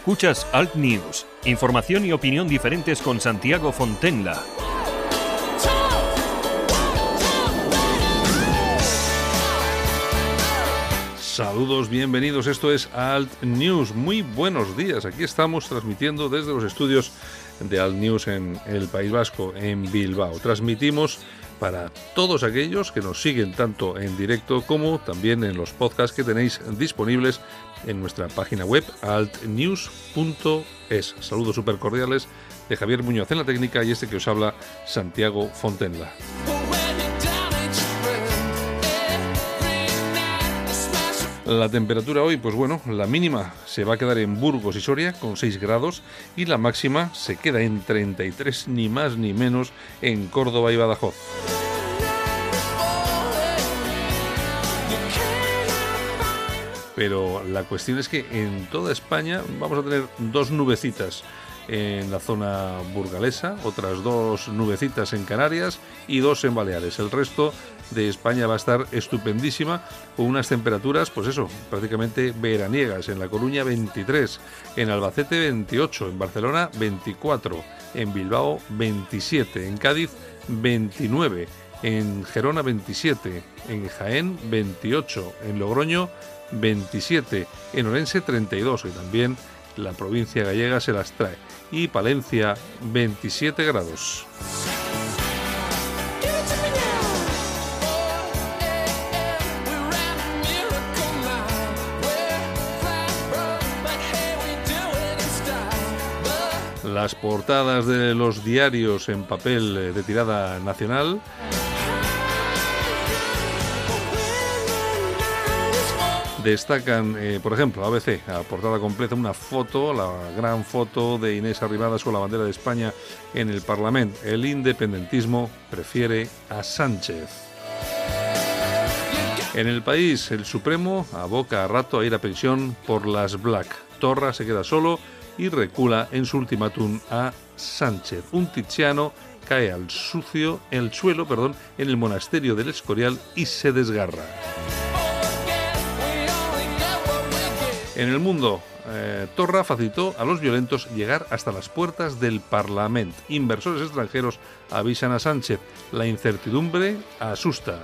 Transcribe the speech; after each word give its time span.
Escuchas 0.00 0.46
Alt 0.52 0.76
News, 0.76 1.26
información 1.44 2.06
y 2.06 2.12
opinión 2.12 2.48
diferentes 2.48 3.02
con 3.02 3.20
Santiago 3.20 3.70
Fontenla. 3.70 4.42
Saludos, 11.18 11.90
bienvenidos. 11.90 12.46
Esto 12.46 12.72
es 12.72 12.88
Alt 12.94 13.42
News. 13.42 13.94
Muy 13.94 14.22
buenos 14.22 14.74
días. 14.74 15.04
Aquí 15.04 15.22
estamos 15.22 15.68
transmitiendo 15.68 16.30
desde 16.30 16.54
los 16.54 16.64
estudios 16.64 17.12
de 17.60 17.78
Alt 17.78 17.96
News 17.96 18.26
en 18.26 18.58
el 18.66 18.88
País 18.88 19.12
Vasco, 19.12 19.52
en 19.54 19.92
Bilbao. 19.92 20.38
Transmitimos 20.38 21.18
para 21.60 21.92
todos 22.14 22.42
aquellos 22.42 22.90
que 22.90 23.02
nos 23.02 23.22
siguen 23.22 23.52
tanto 23.52 23.96
en 23.98 24.16
directo 24.16 24.62
como 24.62 24.98
también 24.98 25.44
en 25.44 25.56
los 25.56 25.70
podcasts 25.70 26.16
que 26.16 26.24
tenéis 26.24 26.60
disponibles 26.78 27.40
en 27.86 28.00
nuestra 28.00 28.26
página 28.28 28.64
web 28.64 28.82
altnews.es. 29.02 30.64
Saludos 31.20 31.54
súper 31.54 31.76
cordiales 31.76 32.26
de 32.68 32.76
Javier 32.76 33.04
Muñoz 33.04 33.30
en 33.30 33.38
la 33.38 33.44
técnica 33.44 33.84
y 33.84 33.92
este 33.92 34.08
que 34.08 34.16
os 34.16 34.26
habla 34.26 34.54
Santiago 34.86 35.48
Fontenla. 35.48 36.10
La 41.50 41.68
temperatura 41.68 42.22
hoy, 42.22 42.36
pues 42.36 42.54
bueno, 42.54 42.80
la 42.86 43.08
mínima 43.08 43.52
se 43.66 43.82
va 43.82 43.94
a 43.94 43.96
quedar 43.98 44.18
en 44.18 44.38
Burgos 44.38 44.76
y 44.76 44.80
Soria 44.80 45.12
con 45.14 45.36
6 45.36 45.58
grados 45.58 46.00
y 46.36 46.44
la 46.44 46.58
máxima 46.58 47.12
se 47.12 47.34
queda 47.34 47.60
en 47.60 47.82
33, 47.82 48.68
ni 48.68 48.88
más 48.88 49.16
ni 49.16 49.32
menos, 49.32 49.72
en 50.00 50.28
Córdoba 50.28 50.70
y 50.70 50.76
Badajoz. 50.76 51.16
Pero 56.94 57.42
la 57.42 57.64
cuestión 57.64 57.98
es 57.98 58.08
que 58.08 58.26
en 58.30 58.66
toda 58.66 58.92
España 58.92 59.42
vamos 59.58 59.80
a 59.80 59.82
tener 59.82 60.04
dos 60.18 60.52
nubecitas 60.52 61.24
en 61.66 62.12
la 62.12 62.20
zona 62.20 62.78
burgalesa, 62.94 63.56
otras 63.64 64.04
dos 64.04 64.46
nubecitas 64.46 65.12
en 65.14 65.24
Canarias 65.24 65.80
y 66.06 66.20
dos 66.20 66.44
en 66.44 66.54
Baleares. 66.54 67.00
El 67.00 67.10
resto 67.10 67.52
de 67.90 68.08
España 68.08 68.46
va 68.46 68.54
a 68.54 68.56
estar 68.56 68.86
estupendísima 68.92 69.82
con 70.16 70.26
unas 70.26 70.48
temperaturas, 70.48 71.10
pues 71.10 71.28
eso, 71.28 71.48
prácticamente 71.68 72.32
veraniegas. 72.36 73.08
En 73.08 73.18
La 73.18 73.28
Coruña 73.28 73.64
23, 73.64 74.40
en 74.76 74.90
Albacete 74.90 75.38
28, 75.38 76.08
en 76.08 76.18
Barcelona 76.18 76.70
24, 76.78 77.64
en 77.94 78.12
Bilbao 78.12 78.58
27, 78.70 79.66
en 79.66 79.76
Cádiz 79.76 80.10
29, 80.48 81.48
en 81.82 82.24
Gerona 82.24 82.62
27, 82.62 83.42
en 83.68 83.88
Jaén 83.88 84.38
28, 84.50 85.32
en 85.48 85.58
Logroño 85.58 86.10
27, 86.52 87.46
en 87.72 87.86
Orense 87.86 88.20
32, 88.20 88.84
y 88.84 88.88
también 88.90 89.36
la 89.76 89.92
provincia 89.92 90.44
gallega 90.44 90.80
se 90.80 90.92
las 90.92 91.12
trae. 91.12 91.36
Y 91.72 91.88
Palencia 91.88 92.54
27 92.92 93.64
grados. 93.64 94.26
Las 107.02 107.14
portadas 107.14 107.86
de 107.86 108.14
los 108.14 108.44
diarios 108.44 109.08
en 109.08 109.24
papel 109.24 109.74
eh, 109.74 109.92
de 109.92 110.02
tirada 110.02 110.58
nacional. 110.58 111.18
Destacan, 116.44 117.16
eh, 117.18 117.40
por 117.42 117.54
ejemplo, 117.54 117.86
ABC, 117.86 118.20
a 118.28 118.42
portada 118.42 118.78
completa, 118.78 119.14
una 119.14 119.32
foto, 119.32 119.94
la 119.94 120.12
gran 120.36 120.62
foto 120.62 121.16
de 121.16 121.36
Inés 121.36 121.62
Arribadas 121.62 122.04
con 122.04 122.12
la 122.12 122.18
bandera 122.18 122.44
de 122.44 122.50
España 122.50 122.92
en 123.32 123.48
el 123.48 123.62
Parlamento. 123.62 124.18
El 124.22 124.44
independentismo 124.44 125.48
prefiere 125.70 126.28
a 126.50 126.62
Sánchez. 126.62 127.30
En 129.54 129.68
el 129.68 129.82
país, 129.82 130.30
el 130.32 130.44
Supremo 130.44 131.06
aboca 131.14 131.64
a 131.64 131.68
rato 131.68 132.00
a 132.00 132.04
ir 132.04 132.12
a 132.12 132.18
pensión 132.18 132.76
por 132.86 133.06
las 133.06 133.40
Black. 133.40 133.74
Torra 134.00 134.34
se 134.34 134.44
queda 134.44 134.64
solo 134.64 135.00
y 135.38 135.48
recula 135.48 136.08
en 136.12 136.26
su 136.26 136.38
ultimátum 136.38 137.00
a 137.10 137.32
Sánchez. 137.56 138.24
Un 138.32 138.46
tiziano 138.52 139.12
cae 139.48 139.72
al 139.72 139.90
sucio, 139.90 140.60
el 140.70 140.92
suelo, 140.92 141.26
perdón, 141.26 141.54
en 141.78 141.88
el 141.88 141.96
monasterio 141.96 142.54
del 142.54 142.68
Escorial 142.68 143.18
y 143.34 143.46
se 143.46 143.72
desgarra. 143.72 144.24
En 147.96 148.08
el 148.08 148.18
mundo, 148.18 148.62
eh, 148.88 149.26
Torra 149.36 149.62
facilitó 149.62 150.14
a 150.18 150.24
los 150.24 150.40
violentos 150.40 150.88
llegar 150.94 151.26
hasta 151.30 151.52
las 151.52 151.68
puertas 151.68 152.18
del 152.18 152.40
Parlamento. 152.40 153.16
Inversores 153.28 153.82
extranjeros 153.82 154.38
avisan 154.70 155.12
a 155.12 155.18
Sánchez. 155.18 155.60
La 155.92 156.06
incertidumbre 156.06 156.96
asusta. 157.18 157.80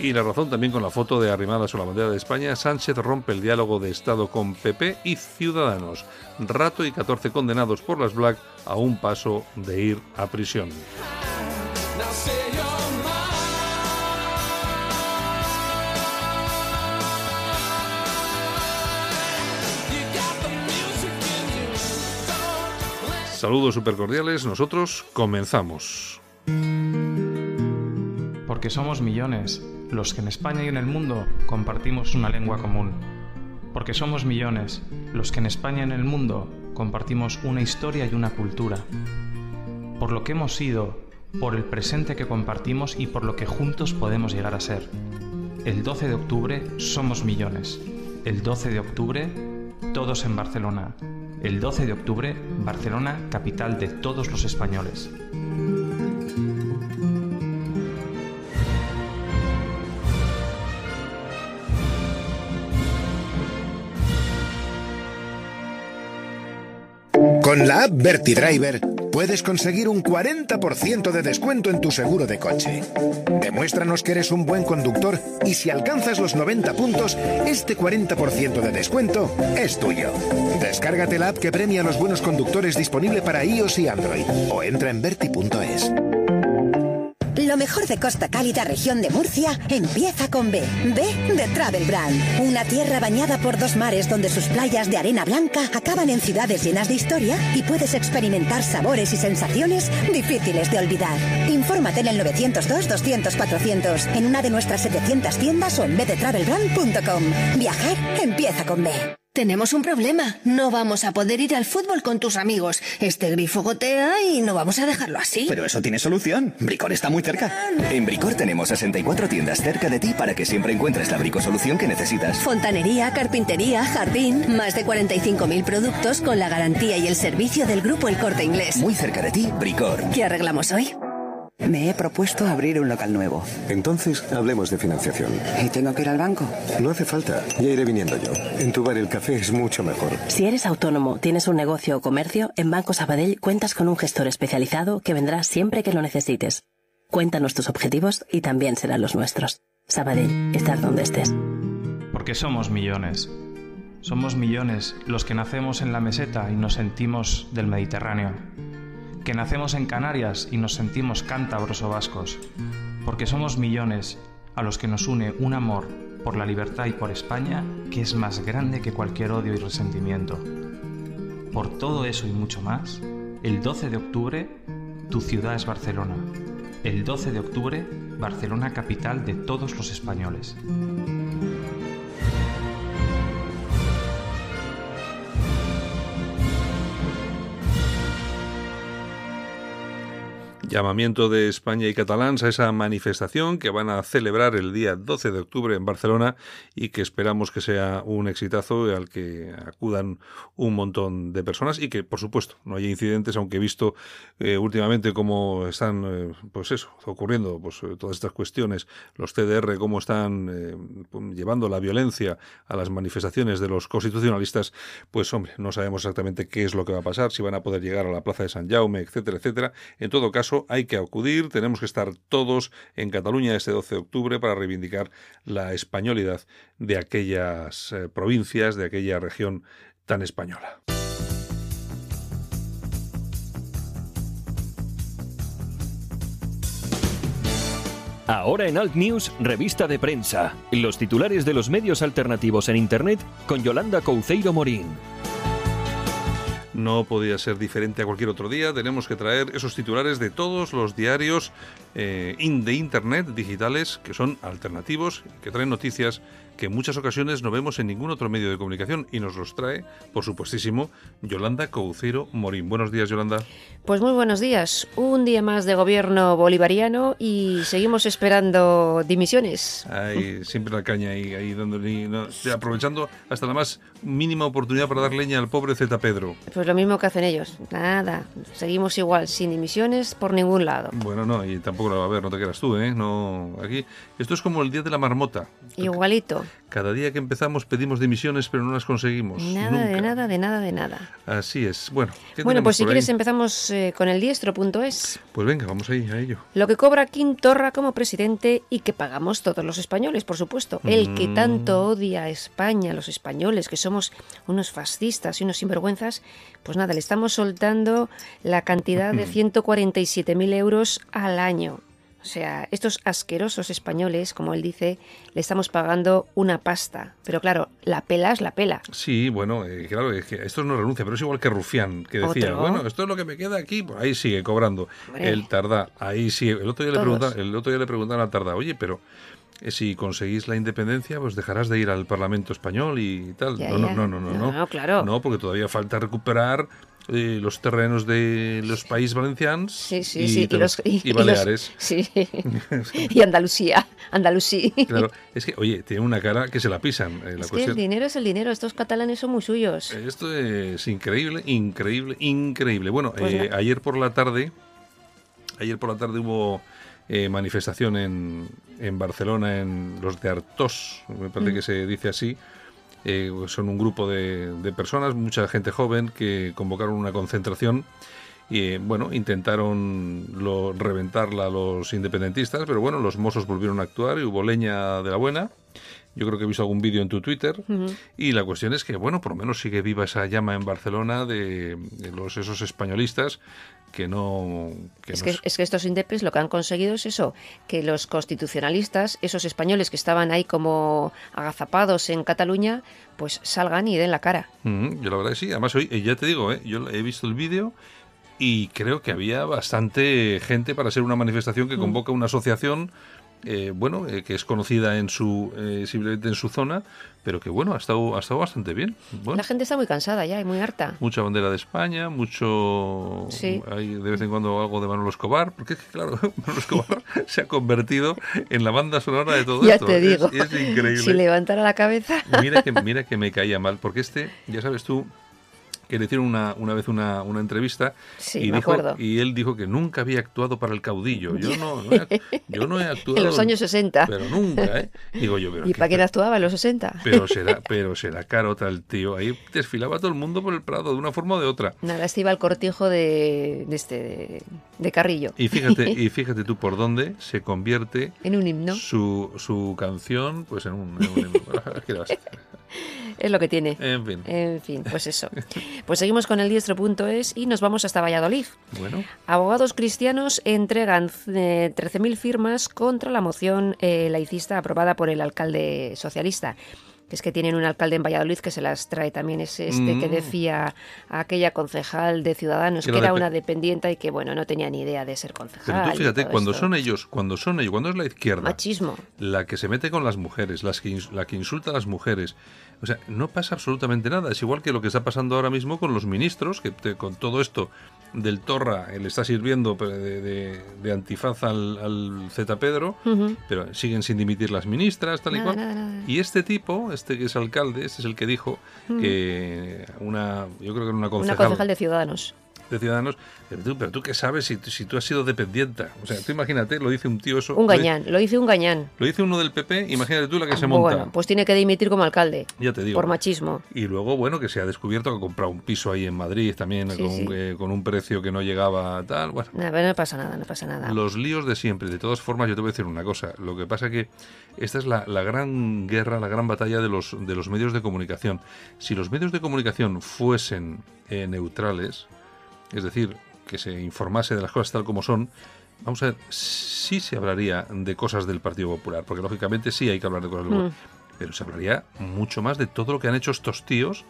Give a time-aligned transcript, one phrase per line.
[0.00, 2.96] Y la razón también con la foto de Arrimadas o la bandera de España, Sánchez
[2.98, 6.04] rompe el diálogo de Estado con PP y Ciudadanos.
[6.38, 10.70] Rato y 14 condenados por las Black a un paso de ir a prisión.
[23.38, 26.20] Saludos supercordiales, nosotros comenzamos.
[28.58, 32.90] Porque somos millones los que en España y en el mundo compartimos una lengua común.
[33.72, 34.82] Porque somos millones
[35.14, 38.78] los que en España y en el mundo compartimos una historia y una cultura.
[40.00, 40.98] Por lo que hemos sido,
[41.38, 44.90] por el presente que compartimos y por lo que juntos podemos llegar a ser.
[45.64, 47.80] El 12 de octubre somos millones.
[48.24, 49.30] El 12 de octubre
[49.94, 50.96] todos en Barcelona.
[51.44, 55.10] El 12 de octubre Barcelona, capital de todos los españoles.
[67.48, 68.78] Con la app Driver
[69.10, 72.82] puedes conseguir un 40% de descuento en tu seguro de coche.
[73.40, 77.16] Demuéstranos que eres un buen conductor y si alcanzas los 90 puntos,
[77.46, 80.12] este 40% de descuento es tuyo.
[80.60, 84.62] Descárgate la app que premia a los buenos conductores disponible para iOS y Android o
[84.62, 85.90] entra en verti.es.
[87.48, 90.62] Lo mejor de Costa Cálida, región de Murcia, empieza con B.
[90.84, 92.40] B de Travel Brand.
[92.40, 96.62] Una tierra bañada por dos mares donde sus playas de arena blanca acaban en ciudades
[96.62, 101.18] llenas de historia y puedes experimentar sabores y sensaciones difíciles de olvidar.
[101.48, 107.22] Infórmate en el 902-200-400, en una de nuestras 700 tiendas o en bdetravelbrand.com.
[107.56, 108.90] Viajar empieza con B.
[109.38, 110.38] Tenemos un problema.
[110.42, 112.82] No vamos a poder ir al fútbol con tus amigos.
[112.98, 115.46] Este grifo gotea y no vamos a dejarlo así.
[115.48, 116.56] Pero eso tiene solución.
[116.58, 117.70] Bricor está muy cerca.
[117.88, 121.86] En Bricor tenemos 64 tiendas cerca de ti para que siempre encuentres la bricosolución que
[121.86, 122.38] necesitas.
[122.38, 128.08] Fontanería, carpintería, jardín, más de 45.000 productos con la garantía y el servicio del grupo
[128.08, 128.78] El Corte Inglés.
[128.78, 130.02] Muy cerca de ti, Bricor.
[130.12, 130.96] ¿Qué arreglamos hoy?
[131.58, 133.42] Me he propuesto abrir un local nuevo.
[133.68, 135.32] Entonces, hablemos de financiación.
[135.64, 136.48] ¿Y tengo que ir al banco?
[136.80, 137.42] No hace falta.
[137.58, 138.32] Ya iré viniendo yo.
[138.60, 140.12] En tu bar el café es mucho mejor.
[140.28, 144.28] Si eres autónomo, tienes un negocio o comercio, en Banco Sabadell cuentas con un gestor
[144.28, 146.62] especializado que vendrá siempre que lo necesites.
[147.10, 149.62] Cuéntanos tus objetivos y también serán los nuestros.
[149.88, 151.34] Sabadell, estar donde estés.
[152.12, 153.28] Porque somos millones.
[154.00, 158.32] Somos millones los que nacemos en la meseta y nos sentimos del Mediterráneo.
[159.28, 162.38] Que nacemos en Canarias y nos sentimos cántabros o vascos.
[163.04, 164.18] Porque somos millones
[164.54, 165.86] a los que nos une un amor
[166.24, 170.38] por la libertad y por España que es más grande que cualquier odio y resentimiento.
[171.52, 173.02] Por todo eso y mucho más,
[173.42, 174.48] el 12 de octubre,
[175.10, 176.16] tu ciudad es Barcelona.
[176.82, 177.86] El 12 de octubre,
[178.18, 180.56] Barcelona capital de todos los españoles.
[190.68, 195.30] Llamamiento de España y catalans a esa manifestación que van a celebrar el día 12
[195.30, 196.36] de octubre en Barcelona
[196.74, 200.18] y que esperamos que sea un exitazo al que acudan
[200.56, 203.94] un montón de personas y que, por supuesto, no haya incidentes, aunque he visto
[204.40, 209.78] eh, últimamente cómo están, eh, pues eso, ocurriendo, pues eh, todas estas cuestiones, los CDR,
[209.78, 214.74] cómo están llevando la violencia a las manifestaciones de los constitucionalistas,
[215.10, 217.62] pues hombre, no sabemos exactamente qué es lo que va a pasar, si van a
[217.62, 219.72] poder llegar a la Plaza de San Jaume, etcétera, etcétera.
[219.98, 224.00] En todo caso, hay que acudir, tenemos que estar todos en Cataluña este 12 de
[224.00, 225.10] octubre para reivindicar
[225.44, 226.42] la españolidad
[226.78, 229.64] de aquellas eh, provincias, de aquella región
[230.06, 230.80] tan española.
[238.28, 240.54] Ahora en Alt News, revista de prensa.
[240.70, 244.84] Los titulares de los medios alternativos en Internet con Yolanda Couceiro Morín.
[246.78, 248.72] No podía ser diferente a cualquier otro día.
[248.72, 251.50] Tenemos que traer esos titulares de todos los diarios
[251.96, 256.22] eh, de Internet digitales que son alternativos, que traen noticias
[256.58, 259.54] que en muchas ocasiones no vemos en ningún otro medio de comunicación y nos los
[259.54, 260.90] trae, por supuestísimo,
[261.22, 262.68] Yolanda Coucero Morín.
[262.68, 263.38] Buenos días, Yolanda.
[263.86, 264.88] Pues muy buenos días.
[264.96, 269.86] Un día más de gobierno bolivariano y seguimos esperando dimisiones.
[269.88, 271.56] Ay, siempre la caña ahí, ahí
[272.52, 276.34] aprovechando hasta la más mínima oportunidad para dar leña al pobre Z Pedro.
[276.52, 277.56] Pues lo mismo que hacen ellos.
[277.70, 280.90] Nada, seguimos igual, sin dimisiones por ningún lado.
[280.92, 282.92] Bueno, no, y tampoco lo va a ver, no te quedas tú, ¿eh?
[282.92, 283.86] No, aquí.
[284.18, 285.48] Esto es como el día de la marmota.
[285.76, 286.44] Igualito.
[286.68, 289.42] Cada día que empezamos pedimos dimisiones, pero no las conseguimos.
[289.42, 290.98] Nada de nada, de nada, de nada.
[291.24, 291.90] Así es.
[291.90, 292.12] Bueno,
[292.44, 295.18] bueno pues si quieres empezamos eh, con el diestro.es.
[295.32, 296.38] Pues venga, vamos ahí a ello.
[296.52, 300.82] Lo que cobra Quintorra como presidente y que pagamos todos los españoles, por supuesto.
[300.84, 301.34] El que mm.
[301.34, 304.12] tanto odia a España, los españoles, que somos
[304.46, 306.22] unos fascistas y unos sinvergüenzas,
[306.64, 308.10] pues nada, le estamos soltando
[308.42, 311.80] la cantidad de 147.000 euros al año.
[312.28, 314.98] O sea, estos asquerosos españoles, como él dice,
[315.32, 317.14] le estamos pagando una pasta.
[317.24, 318.82] Pero claro, la pela es la pela.
[318.92, 322.18] Sí, bueno, eh, claro, es que esto no renuncia, pero es igual que Rufián, que
[322.18, 324.88] decía, bueno, esto es lo que me queda aquí, pues ahí sigue cobrando.
[325.16, 326.52] El Tardá, ahí sigue.
[326.52, 329.00] El otro día, le preguntaban, el otro día le preguntaban a Tardá, oye, pero
[329.62, 333.58] eh, si conseguís la independencia, pues dejarás de ir al Parlamento español y tal.
[333.58, 335.02] no, no, no, no, no, no, claro.
[335.02, 336.68] No, porque todavía falta recuperar
[337.10, 341.72] eh, los terrenos de los países valencianos y, Baleares.
[342.92, 344.72] y Andalucía, Andalusí.
[344.86, 347.22] Claro, es que, oye, tiene una cara que se la pisan.
[347.24, 349.90] Eh, es que el dinero es el dinero, estos catalanes son muy suyos.
[349.92, 352.90] Esto es increíble, increíble, increíble.
[352.90, 354.52] Bueno, pues eh, ayer por la tarde,
[355.58, 356.60] ayer por la tarde hubo
[357.30, 358.50] manifestación en,
[358.80, 361.54] en Barcelona, en los de Artos, me parece mm.
[361.54, 362.36] que se dice así,
[363.04, 367.84] eh, son un grupo de, personas, mucha gente joven, que convocaron una concentración
[368.50, 373.84] y eh, bueno, intentaron lo, reventarla a los independentistas, pero bueno, los mozos volvieron a
[373.84, 375.50] actuar y hubo leña de la buena.
[376.14, 377.62] Yo creo que he visto algún vídeo en tu Twitter.
[378.16, 381.26] Y la cuestión es que, bueno, por lo menos sigue viva esa llama en Barcelona
[381.26, 381.78] de,
[382.12, 383.38] los, esos españolistas
[383.92, 384.70] que no...
[385.06, 387.34] es, que, es, que, estos indepes lo que han conseguido es eso,
[387.66, 392.82] que los constitucionalistas, esos españoles que estaban ahí como agazapados en Cataluña,
[393.16, 394.48] pues salgan y den la cara.
[394.64, 397.26] yo la verdad que sí, además hoy, eh, ya te digo, eh, yo he visto
[397.26, 397.72] el vídeo
[398.38, 401.80] y creo que había bastante gente para ser una manifestación que mm.
[401.80, 402.92] convoca una asociación
[403.44, 406.82] eh, bueno, eh, que es conocida en su eh, simplemente en su zona,
[407.22, 408.96] pero que bueno, ha estado, ha estado bastante bien.
[409.24, 410.94] La gente está muy cansada ya y muy harta.
[411.00, 413.28] Mucha bandera de España, mucho
[413.70, 417.02] hay de vez en cuando algo de Manolo Escobar, porque es que claro, Manolo Escobar
[417.26, 418.16] se ha convertido
[418.50, 419.86] en la banda sonora de todo ya esto.
[419.86, 420.30] te digo.
[420.32, 420.98] Es, increíble.
[420.98, 422.22] Si levantara la cabeza.
[422.40, 425.06] Mira que, mira que me caía mal, porque este, ya sabes tú,
[425.88, 429.56] que le hicieron una, una vez una, una entrevista Sí, y, dijo, y él dijo
[429.56, 431.36] que nunca había actuado para el caudillo.
[431.38, 433.18] Yo no, no he, yo no he actuado.
[433.18, 434.06] En los años 60.
[434.06, 434.90] Pero nunca, ¿eh?
[435.14, 437.00] Digo yo, pero, ¿Y qué- para quién actuaba en los 60?
[437.04, 439.16] pero será, pero será carota el tío.
[439.16, 441.74] Ahí desfilaba todo el mundo por el Prado de una forma o de otra.
[441.82, 444.42] Nada, este iba al cortijo de, de este de,
[444.78, 445.32] de Carrillo.
[445.38, 448.74] Y fíjate, y fíjate tú por dónde se convierte en un himno.
[448.74, 451.40] su, su canción, pues en un, en un himno.
[451.86, 452.47] ¿Qué le vas a hacer?
[453.18, 453.76] Es lo que tiene.
[453.80, 454.22] En fin.
[454.26, 455.28] En fin, pues eso.
[455.86, 458.46] Pues seguimos con el diestro.es y nos vamos hasta Valladolid.
[458.78, 465.20] Bueno, Abogados cristianos entregan eh, 13.000 firmas contra la moción eh, laicista aprobada por el
[465.20, 466.56] alcalde socialista.
[467.08, 469.40] Que es que tienen un alcalde en Valladolid que se las trae también.
[469.40, 470.10] Es este que Mm.
[470.10, 470.74] decía
[471.08, 474.82] aquella concejal de Ciudadanos Que que era una dependiente y que, bueno, no tenía ni
[474.82, 475.90] idea de ser pero concejal.
[475.90, 476.60] tú y fíjate, cuando esto.
[476.60, 478.96] son ellos, cuando son ellos, cuando es la izquierda, Machismo.
[479.18, 482.34] la que se mete con las mujeres, las que, la que insulta a las mujeres.
[482.82, 484.30] O sea, no pasa absolutamente nada.
[484.30, 487.14] Es igual que lo que está pasando ahora mismo con los ministros, que te- con
[487.16, 487.70] todo esto
[488.12, 492.96] del Torra le está sirviendo de, de- de antifaz al, al Z Pedro,
[493.48, 495.56] pero siguen sin dimitir las ministras, tal y Nada, cual.
[495.56, 496.02] nada, nada.
[496.06, 500.72] Y este tipo, este que es alcalde, este es el que dijo que una, yo
[500.72, 502.34] creo que era una Una concejal, concejal de Ciudadanos.
[502.70, 503.16] De Ciudadanos,
[503.48, 505.90] pero tú, pero tú qué sabes si, tú- si tú has sido dependienta.
[506.02, 507.54] O sea, tú imagínate, lo dice un tío eso.
[507.56, 508.04] Un dice- gañán.
[508.06, 508.90] Lo hice un gañán.
[508.98, 510.82] Lo dice uno del PP, imagínate tú la que se monta.
[510.96, 512.46] Bueno, pues tiene que dimitir como alcalde.
[512.58, 512.96] Ya te digo.
[512.98, 513.62] Por machismo.
[513.74, 516.54] Y luego, bueno, que se ha descubierto que ha comprado un piso ahí en Madrid
[516.54, 517.26] también Sí, con, sí.
[517.32, 519.30] eh, con un precio que no llegaba a tal.
[519.30, 520.92] Bueno, pero no pasa nada, no pasa nada.
[520.92, 521.88] los líos de siempre.
[521.88, 523.32] De todas formas, yo te voy a decir una cosa.
[523.38, 524.08] Lo que pasa que
[524.56, 527.80] esta es la, la gran guerra, la gran batalla de los, de los medios de
[527.82, 528.40] comunicación.
[528.78, 530.78] Si los medios de comunicación fuesen
[531.10, 532.06] eh, neutrales,
[532.72, 535.30] es decir, que se informase de las cosas tal como son,
[535.82, 540.00] vamos a ver, sí se hablaría de cosas del Partido Popular, porque lógicamente sí hay
[540.00, 540.56] que hablar de cosas del Mm.
[540.64, 540.72] Popular,
[541.18, 544.04] pero se hablaría mucho más de todo lo que han hecho estos tíos